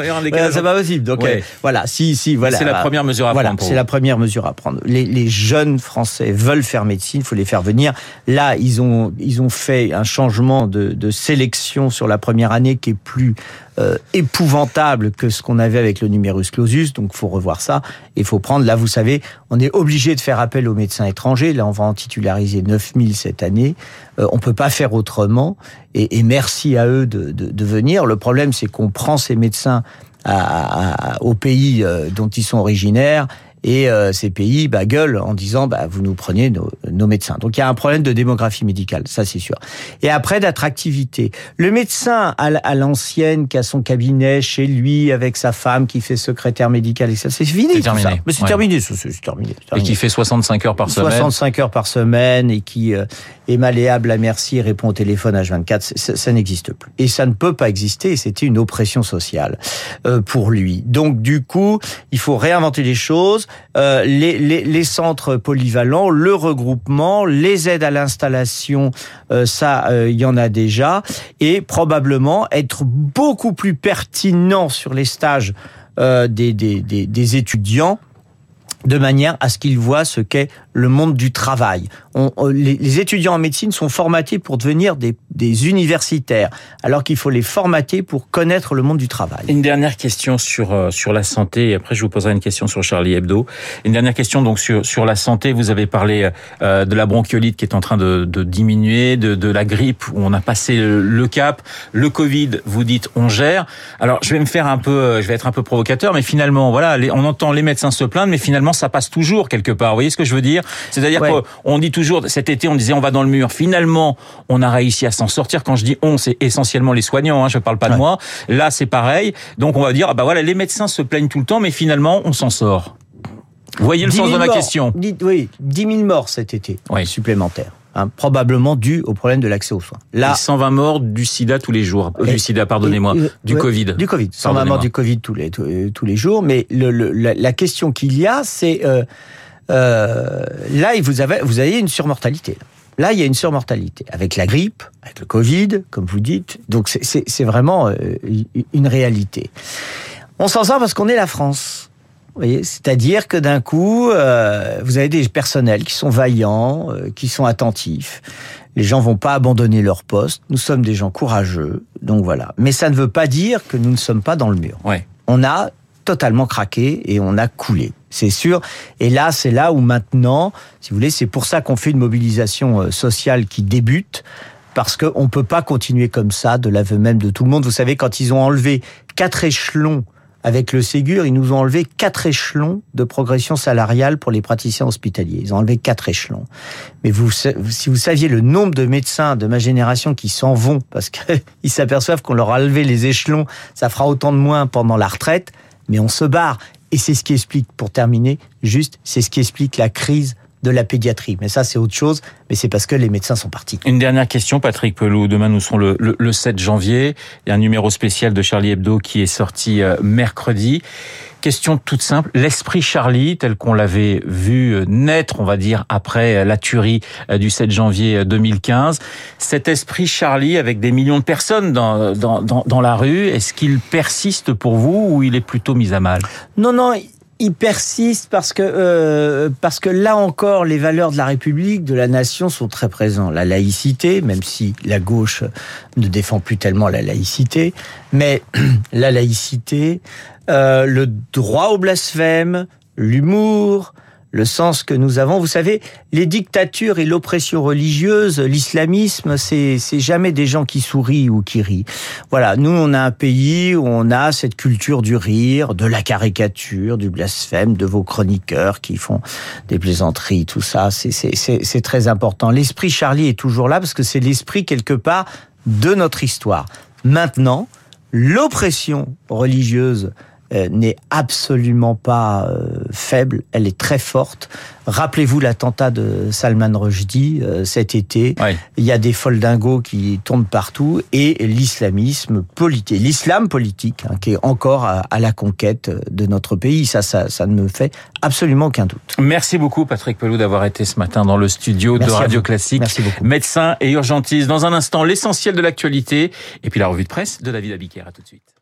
c'est 0.53 0.63
pas 0.63 0.75
possible. 0.75 1.05
Donc 1.05 1.27
voilà, 1.63 1.87
si, 1.87 2.17
si, 2.17 2.37
voilà. 2.37 2.59
C'est 2.59 2.65
la 2.65 2.75
première 2.75 3.05
mesure 3.05 3.27
à 3.27 3.33
voilà, 3.33 3.51
prendre. 3.51 3.63
C'est 3.63 3.75
la 3.75 3.85
première 3.85 4.19
mesure 4.19 4.47
à 4.47 4.53
prendre. 4.53 4.81
Les, 4.85 5.05
les, 5.05 5.29
jeunes 5.29 5.79
Français 5.79 6.33
veulent 6.33 6.63
faire 6.63 6.85
médecine, 6.85 7.21
il 7.21 7.25
faut 7.25 7.35
les 7.35 7.45
faire 7.45 7.63
venir. 7.63 7.93
Là, 8.27 8.57
ils 8.57 8.81
ont, 8.81 9.13
ils 9.19 9.43
ont 9.43 9.49
fait 9.49 9.93
un 9.93 10.05
changement 10.05 10.67
de, 10.67 10.89
de 10.93 11.11
sélection 11.11 11.91
sur 11.91 12.07
la 12.07 12.19
première 12.19 12.53
année 12.53 12.77
qui 12.77 12.91
est 12.91 12.95
plus 12.95 13.35
euh, 13.79 13.97
épouvantable 14.13 14.54
que 15.17 15.31
ce 15.31 15.43
qu'on 15.43 15.59
avait 15.59 15.79
avec 15.79 16.01
le 16.01 16.09
numerus 16.09 16.51
clausus. 16.51 16.93
Donc, 16.93 17.15
faut 17.15 17.29
revoir 17.29 17.61
ça. 17.61 17.83
Il 18.17 18.25
faut 18.25 18.39
prendre. 18.39 18.65
Là, 18.65 18.77
vous 18.77 18.87
savez, 18.87 19.21
on 19.51 19.59
est 19.59 19.75
obligé 19.75 20.15
de 20.15 20.21
faire 20.21 20.39
appel 20.39 20.69
aux 20.69 20.75
médecins 20.75 21.05
étrangers. 21.05 21.53
Là, 21.53 21.67
on 21.67 21.71
va 21.71 21.85
en 21.85 21.95
titulariser 21.95 22.63
9000 22.63 23.17
cette 23.17 23.43
année. 23.43 23.75
Euh, 24.19 24.27
on 24.33 24.39
peut 24.39 24.55
pas 24.55 24.71
faire 24.71 24.93
autrement. 24.93 25.57
Et, 25.95 26.23
merci 26.23 26.77
à 26.77 26.87
eux 26.87 27.07
de, 27.07 27.65
venir. 27.65 28.07
Le 28.07 28.17
problème, 28.17 28.53
c'est 28.53 28.67
qu'on 28.67 28.91
prend 28.91 29.17
ces 29.17 29.37
médecins 29.37 29.83
au 31.21 31.35
pays 31.35 31.85
euh, 31.85 32.09
dont 32.11 32.29
ils 32.29 32.43
sont 32.43 32.59
originaires 32.59 33.29
et 33.65 33.91
euh, 33.91 34.13
ces 34.13 34.31
pays 34.31 34.69
bah, 34.69 34.85
gueulent 34.85 35.19
en 35.19 35.35
disant 35.35 35.67
bah, 35.67 35.87
vous 35.89 36.03
nous 36.03 36.15
prenez 36.15 36.51
nos, 36.51 36.71
nos, 36.91 37.07
médecins. 37.07 37.37
Donc 37.41 37.57
il 37.57 37.61
y 37.61 37.63
a 37.63 37.69
un 37.69 37.75
problème 37.75 38.03
de 38.03 38.13
démographie 38.13 38.65
médicale, 38.65 39.05
ça 39.07 39.25
c'est 39.25 39.39
sûr. 39.39 39.57
Et 40.03 40.11
après 40.11 40.39
d'attractivité. 40.39 41.33
Le 41.57 41.71
médecin 41.71 42.35
à 42.37 42.75
l'ancienne 42.75 43.49
qui 43.49 43.57
a 43.57 43.63
son 43.63 43.83
cabinet 43.83 44.43
chez 44.43 44.67
lui 44.67 45.11
avec 45.11 45.37
sa 45.37 45.53
femme 45.53 45.87
qui 45.87 46.01
fait 46.01 46.17
secrétaire 46.17 46.71
médical 46.71 47.11
et 47.11 47.17
ça 47.17 47.31
c'est 47.31 47.45
fini. 47.45 47.75
C'est 47.75 47.81
terminé. 47.81 48.23
Mais 48.27 48.33
c'est 48.33 48.45
terminé, 48.45 48.81
c'est 48.81 49.21
terminé, 49.21 49.55
Et 49.75 49.83
qui 49.83 49.95
fait 49.95 50.09
65 50.09 50.67
heures 50.67 50.77
par 50.77 50.91
semaine. 50.91 51.11
65 51.11 51.59
heures 51.59 51.71
par 51.71 51.87
semaine 51.87 52.51
et 52.51 52.61
qui 52.61 52.95
euh, 52.95 53.07
est 53.49 53.57
malléable 53.57 54.11
à 54.11 54.19
merci, 54.19 54.61
répond 54.61 54.89
au 54.89 54.93
téléphone 54.93 55.37
H24, 55.37 55.93
ça, 55.97 56.17
ça 56.17 56.33
n'existe 56.33 56.73
plus. 56.73 56.93
Et 56.99 57.09
ça 57.09 57.27
ne 57.27 57.33
peut 57.33 57.55
pas 57.55 57.69
exister 57.69 58.13
et 58.13 58.17
c'était 58.17 58.47
une 58.47 58.59
oppression 58.59 59.03
sociale 59.03 59.59
euh, 60.07 60.21
pour 60.21 60.51
lui. 60.51 60.83
Donc 60.87 61.23
du 61.23 61.43
coup, 61.43 61.79
il 62.13 62.19
faut 62.19 62.37
réinventer 62.37 62.83
les 62.83 62.95
choses. 62.95 63.47
Euh, 63.77 64.05
les, 64.05 64.39
les, 64.39 64.85
centres 64.85 65.37
polyvalents, 65.37 66.09
le 66.09 66.33
regroupement, 66.35 67.25
les 67.25 67.69
aides 67.69 67.83
à 67.83 67.91
l'installation, 67.91 68.93
euh, 69.33 69.47
ça, 69.47 69.89
euh, 69.89 70.09
il 70.09 70.21
y 70.21 70.25
en 70.25 70.37
a 70.37 70.49
déjà, 70.49 71.03
et 71.41 71.61
probablement 71.61 72.47
être 72.53 72.85
beaucoup 72.85 73.53
plus 73.53 73.75
pertinent 73.75 74.69
sur 74.69 74.95
les 74.95 75.05
stages 75.05 75.55
des, 75.97 76.53
des, 76.53 76.83
des 76.83 77.37
étudiants 77.37 78.01
de 78.87 78.99
manière 78.99 79.37
à 79.41 79.49
ce 79.49 79.59
qu'ils 79.59 79.79
voient 79.79 80.05
ce 80.05 80.21
qu'est 80.21 80.49
le 80.73 80.89
monde 80.89 81.15
du 81.15 81.33
travail. 81.33 81.89
Les, 82.53 83.01
étudiants 83.01 83.35
en 83.35 83.39
médecine 83.39 83.73
sont 83.73 83.89
formatés 83.89 84.39
pour 84.39 84.59
devenir 84.59 84.97
des, 84.97 85.69
universitaires, 85.69 86.51
alors 86.83 87.03
qu'il 87.03 87.17
faut 87.17 87.31
les 87.31 87.43
formater 87.43 88.03
pour 88.03 88.31
connaître 88.31 88.75
le 88.75 88.83
monde 88.83 88.99
du 88.99 89.09
travail. 89.09 89.45
Une 89.49 89.63
dernière 89.63 89.97
question 89.97 90.39
sur 90.39 90.73
euh, 90.73 90.91
sur 90.91 91.13
la 91.13 91.23
santé, 91.23 91.71
et 91.71 91.75
après 91.75 91.95
je 91.95 92.03
vous 92.03 92.09
poserai 92.09 92.33
une 92.33 92.41
question 92.41 92.67
sur 92.67 92.83
Charlie 92.83 93.15
Hebdo. 93.15 93.47
Une 93.85 93.93
dernière 93.93 94.15
question 94.15 94.43
donc 94.43 94.59
sur 94.59 94.85
sur 94.85 95.05
la 95.05 95.17
santé. 95.17 95.53
Vous 95.53 95.71
avez 95.71 95.87
parlé 95.87 96.31
euh, 96.63 96.85
de 96.85 96.95
la 96.95 97.07
bronchiolite 97.07 97.57
qui 97.57 97.65
est 97.65 97.75
en 97.75 97.81
train 97.81 97.97
de, 97.97 98.25
diminuer, 98.43 99.17
de, 99.17 99.49
la 99.49 99.65
grippe 99.65 100.09
où 100.09 100.17
on 100.17 100.33
a 100.33 100.41
passé 100.41 100.77
le, 100.77 101.27
cap, 101.29 101.63
le 101.93 102.11
Covid. 102.11 102.61
Vous 102.65 102.85
dites 102.85 103.09
on 103.17 103.29
gère. 103.29 103.67
Alors 104.01 104.19
je 104.23 104.33
vais 104.33 104.41
me 104.41 104.47
faire 104.47 104.67
un 104.67 104.79
peu, 104.79 104.91
euh, 104.91 105.23
je 105.23 105.29
vais 105.29 105.35
être 105.35 105.47
un 105.47 105.53
peu 105.53 105.63
provocateur, 105.63 106.15
mais 106.15 106.23
finalement 106.23 106.71
voilà, 106.71 106.97
on 107.13 107.25
entend 107.25 107.53
les 107.53 107.63
médecins 107.63 107.91
se 107.91 108.05
plaindre, 108.05 108.31
mais 108.31 108.39
finalement 108.39 108.73
ça 108.75 108.89
passe 108.89 109.11
toujours 109.11 109.49
quelque 109.49 109.73
part. 109.73 109.91
Vous 109.91 109.97
voyez 109.97 110.11
ce 110.11 110.17
que 110.17 110.25
je 110.25 110.35
veux 110.35 110.43
dire? 110.43 110.63
C'est-à-dire 110.91 111.23
ouais. 111.23 111.33
qu'on 111.65 111.79
dit 111.79 111.91
toujours, 111.91 112.23
cet 112.27 112.49
été, 112.49 112.69
on 112.69 112.75
disait 112.75 112.93
on 112.93 113.01
va 113.01 113.11
dans 113.11 113.23
le 113.23 113.29
mur. 113.29 113.53
Finalement, 113.53 114.17
on 114.49 114.63
a 114.63 114.71
réussi 114.71 115.07
à 115.07 115.11
s'en 115.11 115.29
sortir. 115.29 115.65
Quand 115.65 115.77
je 115.77 115.85
dis 115.85 115.97
on, 116.03 116.19
c'est 116.19 116.37
essentiellement 116.41 116.93
les 116.93 117.03
soignants. 117.03 117.45
Hein, 117.45 117.49
je 117.49 117.59
parle 117.59 117.79
pas 117.79 117.87
ouais. 117.87 117.93
de 117.93 117.99
moi. 117.99 118.19
Là, 118.49 118.71
c'est 118.71 118.87
pareil. 118.87 119.35
Donc, 119.59 119.77
on 119.77 119.83
va 119.83 119.93
dire, 119.93 120.09
ah 120.11 120.15
bah 120.15 120.25
voilà, 120.25 120.43
les 120.43 120.55
médecins 120.55 120.89
se 120.89 121.03
plaignent 121.03 121.29
tout 121.29 121.39
le 121.39 121.45
temps, 121.47 121.61
mais 121.61 121.71
finalement, 121.71 122.23
on 122.25 122.33
s'en 122.33 122.51
sort. 122.51 122.97
Vous 123.79 123.85
voyez 123.85 124.07
le 124.07 124.13
sens 124.13 124.31
de 124.31 124.37
ma 124.37 124.47
morts, 124.47 124.55
question? 124.55 124.93
10, 124.95 125.15
Oui, 125.23 125.49
10 125.61 125.83
000 125.83 125.95
morts 126.05 126.29
cet 126.29 126.55
été 126.55 126.79
oui. 126.91 127.07
supplémentaires. 127.07 127.73
Hein, 127.97 128.09
probablement 128.09 128.75
dû 128.75 129.03
au 129.03 129.15
problème 129.15 129.39
de 129.39 129.47
l'accès 129.47 129.73
aux 129.73 129.81
soins. 129.81 130.01
Là, 130.13 130.33
et 130.33 130.37
120 130.37 130.71
morts 130.73 131.01
du 131.01 131.25
sida 131.25 131.61
tous 131.61 131.71
les 131.71 131.85
jours. 131.85 132.13
Du 132.21 132.41
sida, 132.41 132.67
pardonnez-moi, 132.67 133.15
du 133.45 133.55
ouais, 133.55 133.61
Covid. 133.61 133.85
Du 133.97 134.09
Covid. 134.09 134.31
120 134.33 134.65
morts 134.65 134.79
du 134.81 134.91
Covid 134.91 135.21
tous 135.21 135.35
les 135.35 135.51
tous, 135.51 135.65
tous 135.95 136.05
les 136.05 136.17
jours. 136.17 136.43
Mais 136.43 136.67
le, 136.71 136.91
le, 136.91 137.13
la, 137.13 137.35
la, 137.35 137.53
question 137.53 137.93
qu'il 137.93 138.19
y 138.19 138.27
a, 138.27 138.43
c'est 138.43 138.85
euh, 138.85 139.05
euh, 139.71 140.45
là, 140.73 140.93
vous 141.01 141.21
avez, 141.21 141.39
vous 141.43 141.61
avez 141.61 141.79
une 141.79 141.89
surmortalité. 141.89 142.59
Là, 142.99 143.13
il 143.13 143.19
y 143.19 143.23
a 143.23 143.27
une 143.27 143.35
surmortalité 143.35 144.05
avec 144.11 144.37
la 144.37 144.47
grippe, 144.47 144.83
avec 145.03 145.21
le 145.21 145.27
Covid, 145.27 145.69
comme 145.91 146.05
vous 146.05 146.21
dites. 146.21 146.59
Donc, 146.69 146.89
c'est 146.89 147.45
vraiment 147.45 147.89
euh, 147.89 147.95
une 148.73 148.89
réalité. 148.89 149.51
On 150.39 150.49
s'en 150.49 150.65
sort 150.65 150.79
parce 150.79 150.95
qu'on 150.95 151.09
est 151.09 151.17
la 151.17 151.27
France. 151.27 151.91
C'est-à-dire 152.41 153.29
que 153.29 153.37
d'un 153.37 153.61
coup, 153.61 154.11
euh, 154.11 154.81
vous 154.85 154.99
avez 154.99 155.09
des 155.09 155.29
personnels 155.29 155.85
qui 155.85 155.95
sont 155.95 156.11
vaillants, 156.11 156.91
euh, 156.91 157.11
qui 157.15 157.29
sont 157.29 157.45
attentifs. 157.45 158.23
Les 158.77 158.83
gens 158.83 159.01
vont 159.01 159.17
pas 159.17 159.35
abandonner 159.35 159.83
leur 159.83 160.03
poste. 160.03 160.43
Nous 160.51 160.57
sommes 160.57 160.85
des 160.85 160.95
gens 160.95 161.11
courageux, 161.11 161.85
donc 162.03 162.25
voilà. 162.25 162.53
Mais 162.59 162.73
ça 162.73 162.91
ne 162.91 162.97
veut 162.97 163.09
pas 163.09 163.29
dire 163.29 163.61
que 163.69 163.77
nous 163.77 163.91
ne 163.91 163.97
sommes 163.97 164.23
pas 164.23 164.35
dans 164.35 164.51
le 164.51 164.57
mur. 164.57 164.79
Ouais. 164.85 165.07
On 165.29 165.45
a 165.45 165.71
totalement 166.05 166.47
craqué 166.47 167.13
et 167.13 167.21
on 167.21 167.39
a 167.39 167.49
coulé, 167.49 167.93
c'est 168.11 168.31
sûr. 168.31 168.61
Et 169.01 169.11
là, 169.11 169.33
c'est 169.33 169.51
là 169.51 169.73
où 169.73 169.81
maintenant, 169.81 170.53
si 170.81 170.91
vous 170.91 170.97
voulez, 170.97 171.11
c'est 171.11 171.27
pour 171.27 171.47
ça 171.47 171.61
qu'on 171.61 171.77
fait 171.77 171.91
une 171.91 171.99
mobilisation 171.99 172.81
euh, 172.81 172.91
sociale 172.91 173.47
qui 173.47 173.63
débute, 173.63 174.25
parce 174.75 174.97
qu'on 174.97 175.23
ne 175.23 175.29
peut 175.29 175.45
pas 175.45 175.63
continuer 175.63 176.09
comme 176.09 176.33
ça, 176.33 176.59
de 176.59 176.69
l'aveu 176.69 176.99
même 176.99 177.19
de 177.19 177.31
tout 177.31 177.45
le 177.45 177.51
monde. 177.51 177.65
Vous 177.65 177.71
savez, 177.71 177.97
quand 177.97 178.19
ils 178.21 178.35
ont 178.35 178.43
enlevé 178.43 178.83
quatre 179.15 179.45
échelons 179.45 180.05
avec 180.45 180.73
le 180.73 180.83
Ségur, 180.83 181.27
ils 181.27 181.33
nous 181.33 181.53
ont 181.53 181.59
enlevé 181.59 181.85
quatre 181.85 182.27
échelons 182.27 182.83
de 182.95 183.03
progression 183.03 183.57
salariale 183.57 184.19
pour 184.19 184.31
les 184.31 184.43
praticiens 184.43 184.87
hospitaliers. 184.87 185.41
Ils 185.41 185.55
ont 185.55 185.57
enlevé 185.57 185.79
quatre 185.79 186.09
échelons. 186.09 186.45
Mais 187.03 187.11
vous, 187.11 187.31
si 187.31 187.89
vous 187.89 187.97
saviez 187.97 188.29
le 188.29 188.41
nombre 188.41 188.75
de 188.75 188.87
médecins 188.87 189.37
de 189.37 189.47
ma 189.47 189.59
génération 189.59 190.15
qui 190.15 190.29
s'en 190.29 190.55
vont 190.55 190.81
parce 190.91 191.11
qu'ils 191.11 191.41
s'aperçoivent 191.71 192.23
qu'on 192.23 192.35
leur 192.35 192.51
a 192.53 192.61
levé 192.61 192.85
les 192.85 193.07
échelons, 193.07 193.47
ça 193.75 193.89
fera 193.89 194.07
autant 194.07 194.33
de 194.33 194.39
moins 194.39 194.67
pendant 194.67 194.97
la 194.97 195.09
retraite 195.09 195.51
mais 195.89 195.99
on 195.99 196.09
se 196.09 196.25
barre. 196.25 196.59
Et 196.91 196.99
c'est 196.99 197.15
ce 197.15 197.25
qui 197.25 197.33
explique, 197.33 197.67
pour 197.77 197.91
terminer, 197.91 198.39
juste, 198.63 198.99
c'est 199.05 199.21
ce 199.21 199.31
qui 199.31 199.41
explique 199.41 199.77
la 199.77 199.89
crise 199.89 200.37
de 200.65 200.71
la 200.71 200.83
pédiatrie. 200.83 201.37
Mais 201.41 201.49
ça, 201.49 201.63
c'est 201.63 201.79
autre 201.79 201.95
chose, 201.95 202.23
mais 202.51 202.57
c'est 202.57 202.69
parce 202.69 202.87
que 202.87 202.97
les 202.97 203.09
médecins 203.09 203.37
sont 203.37 203.51
partis. 203.51 203.79
Une 203.87 204.01
dernière 204.01 204.27
question, 204.27 204.59
Patrick 204.59 204.97
Pelou. 204.97 205.29
Demain, 205.29 205.49
nous 205.49 205.61
serons 205.61 205.77
le, 205.77 205.97
le, 206.01 206.17
le, 206.19 206.33
7 206.33 206.59
janvier. 206.59 207.15
Il 207.47 207.51
y 207.51 207.53
a 207.53 207.55
un 207.55 207.59
numéro 207.59 207.91
spécial 207.91 208.35
de 208.35 208.43
Charlie 208.43 208.71
Hebdo 208.71 208.99
qui 208.99 209.23
est 209.23 209.27
sorti 209.27 209.83
euh, 209.83 209.97
mercredi. 210.03 210.83
Question 211.41 211.77
toute 211.77 212.01
simple, 212.01 212.31
l'esprit 212.33 212.81
Charlie, 212.81 213.37
tel 213.37 213.55
qu'on 213.55 213.75
l'avait 213.75 214.23
vu 214.25 214.83
naître, 214.89 215.41
on 215.41 215.45
va 215.45 215.59
dire, 215.59 215.85
après 215.91 216.43
la 216.43 216.57
tuerie 216.57 217.03
du 217.39 217.51
7 217.51 217.71
janvier 217.71 218.25
2015, 218.25 218.99
cet 219.37 219.69
esprit 219.69 220.07
Charlie, 220.07 220.57
avec 220.57 220.81
des 220.81 220.91
millions 220.91 221.19
de 221.19 221.23
personnes 221.23 221.75
dans, 221.75 222.13
dans, 222.15 222.41
dans, 222.41 222.65
dans 222.67 222.81
la 222.81 222.97
rue, 222.97 223.27
est-ce 223.27 223.53
qu'il 223.53 223.79
persiste 223.79 224.55
pour 224.55 224.77
vous 224.77 225.09
ou 225.11 225.23
il 225.23 225.35
est 225.35 225.43
plutôt 225.43 225.75
mis 225.75 225.93
à 225.93 226.01
mal? 226.01 226.23
Non, 226.57 226.73
non, 226.73 226.95
il 227.39 227.53
persiste 227.53 228.29
parce 228.31 228.53
que 228.53 228.63
euh, 228.63 229.51
parce 229.61 229.81
que 229.81 229.91
là 229.91 230.17
encore 230.17 230.65
les 230.65 230.79
valeurs 230.79 231.11
de 231.11 231.17
la 231.17 231.27
République, 231.27 231.85
de 231.85 231.95
la 231.95 232.07
nation 232.07 232.49
sont 232.49 232.69
très 232.69 232.89
présentes. 232.89 233.33
La 233.35 233.45
laïcité, 233.45 234.21
même 234.21 234.43
si 234.43 234.75
la 234.85 235.01
gauche 235.01 235.45
ne 235.97 236.07
défend 236.07 236.41
plus 236.41 236.57
tellement 236.57 236.89
la 236.89 237.03
laïcité, 237.03 237.75
mais 238.13 238.43
la 238.93 239.11
laïcité, 239.11 240.01
euh, 240.51 240.87
le 240.87 241.07
droit 241.33 241.69
au 241.69 241.79
blasphème, 241.79 242.67
l'humour, 242.97 243.95
le 244.35 244.45
sens 244.45 244.83
que 244.83 244.95
nous 244.95 245.21
avons. 245.21 245.39
Vous 245.39 245.47
savez, 245.47 245.81
les 246.11 246.27
dictatures 246.27 246.99
et 246.99 247.05
l'oppression 247.05 247.63
religieuse, 247.63 248.41
l'islamisme, 248.41 249.37
c'est 249.37 249.79
jamais 250.01 250.33
des 250.33 250.49
gens 250.49 250.65
qui 250.65 250.81
sourient 250.81 251.31
ou 251.31 251.43
qui 251.43 251.63
rient. 251.63 251.85
Voilà, 252.31 252.57
nous 252.57 252.71
on 252.71 252.93
a 252.95 253.01
un 253.01 253.13
pays 253.13 253.77
où 253.77 253.87
on 253.87 254.11
a 254.11 254.33
cette 254.33 254.57
culture 254.57 255.03
du 255.03 255.15
rire, 255.15 255.77
de 255.77 255.87
la 255.87 256.03
caricature, 256.03 256.99
du 256.99 257.11
blasphème, 257.11 257.77
de 257.77 257.87
vos 257.87 258.03
chroniqueurs 258.03 258.81
qui 258.81 258.97
font 258.97 259.21
des 259.69 259.79
plaisanteries, 259.79 260.47
tout 260.47 260.63
ça, 260.63 260.91
c'est 260.91 261.81
très 261.85 262.09
important. 262.09 262.51
L'esprit 262.51 262.91
Charlie 262.91 263.29
est 263.29 263.39
toujours 263.39 263.69
là 263.69 263.79
parce 263.79 263.95
que 263.95 264.03
c'est 264.03 264.19
l'esprit 264.19 264.65
quelque 264.65 264.95
part 264.95 265.27
de 265.67 265.95
notre 265.95 266.25
histoire. 266.25 266.67
Maintenant, 267.05 267.69
l'oppression 268.11 269.15
religieuse 269.29 270.11
n'est 270.51 270.97
absolument 271.11 271.95
pas 271.95 272.49
euh, 272.49 272.85
faible, 272.91 273.43
elle 273.53 273.67
est 273.67 273.77
très 273.77 273.99
forte. 273.99 274.49
Rappelez-vous 274.87 275.41
l'attentat 275.41 275.91
de 275.91 276.31
Salman 276.31 276.79
Rushdie 276.79 277.41
euh, 277.43 277.65
cet 277.65 277.95
été. 277.95 278.35
Oui. 278.41 278.57
Il 278.77 278.85
y 278.85 278.93
a 278.93 278.99
des 278.99 279.13
foldingos 279.13 279.81
qui 279.81 280.21
tombent 280.23 280.47
partout 280.47 281.01
et 281.13 281.35
l'islamisme 281.47 282.43
politique, 282.43 283.01
l'islam 283.01 283.49
politique, 283.49 284.05
hein, 284.09 284.17
qui 284.21 284.33
est 284.33 284.39
encore 284.43 284.85
à, 284.85 285.01
à, 285.11 285.19
la 285.19 285.33
conquête 285.33 285.91
de 286.11 286.27
notre 286.27 286.57
pays. 286.57 286.85
Ça, 286.85 287.01
ça, 287.03 287.29
ça 287.31 287.47
ne 287.47 287.55
me 287.63 287.69
fait 287.69 287.95
absolument 288.21 288.67
aucun 288.67 288.87
doute. 288.87 289.01
Merci 289.19 289.57
beaucoup, 289.57 289.87
Patrick 289.87 290.19
Pelou, 290.19 290.37
d'avoir 290.37 290.65
été 290.65 290.85
ce 290.85 290.99
matin 290.99 291.25
dans 291.25 291.39
le 291.39 291.49
studio 291.49 291.97
Merci 291.99 292.15
de 292.15 292.19
Radio 292.19 292.43
Classique. 292.43 292.81
Merci 292.81 293.03
beaucoup. 293.03 293.25
Médecin 293.25 293.77
et 293.81 293.91
urgentiste. 293.91 294.49
Dans 294.49 294.67
un 294.67 294.73
instant, 294.73 295.05
l'essentiel 295.05 295.55
de 295.55 295.63
l'actualité 295.63 296.31
et 296.63 296.71
puis 296.71 296.81
la 296.81 296.89
revue 296.89 297.05
de 297.05 297.09
presse 297.09 297.41
de 297.41 297.51
David 297.51 297.73
Abiker. 297.73 298.03
À 298.07 298.13
tout 298.13 298.23
de 298.23 298.27
suite. 298.27 298.54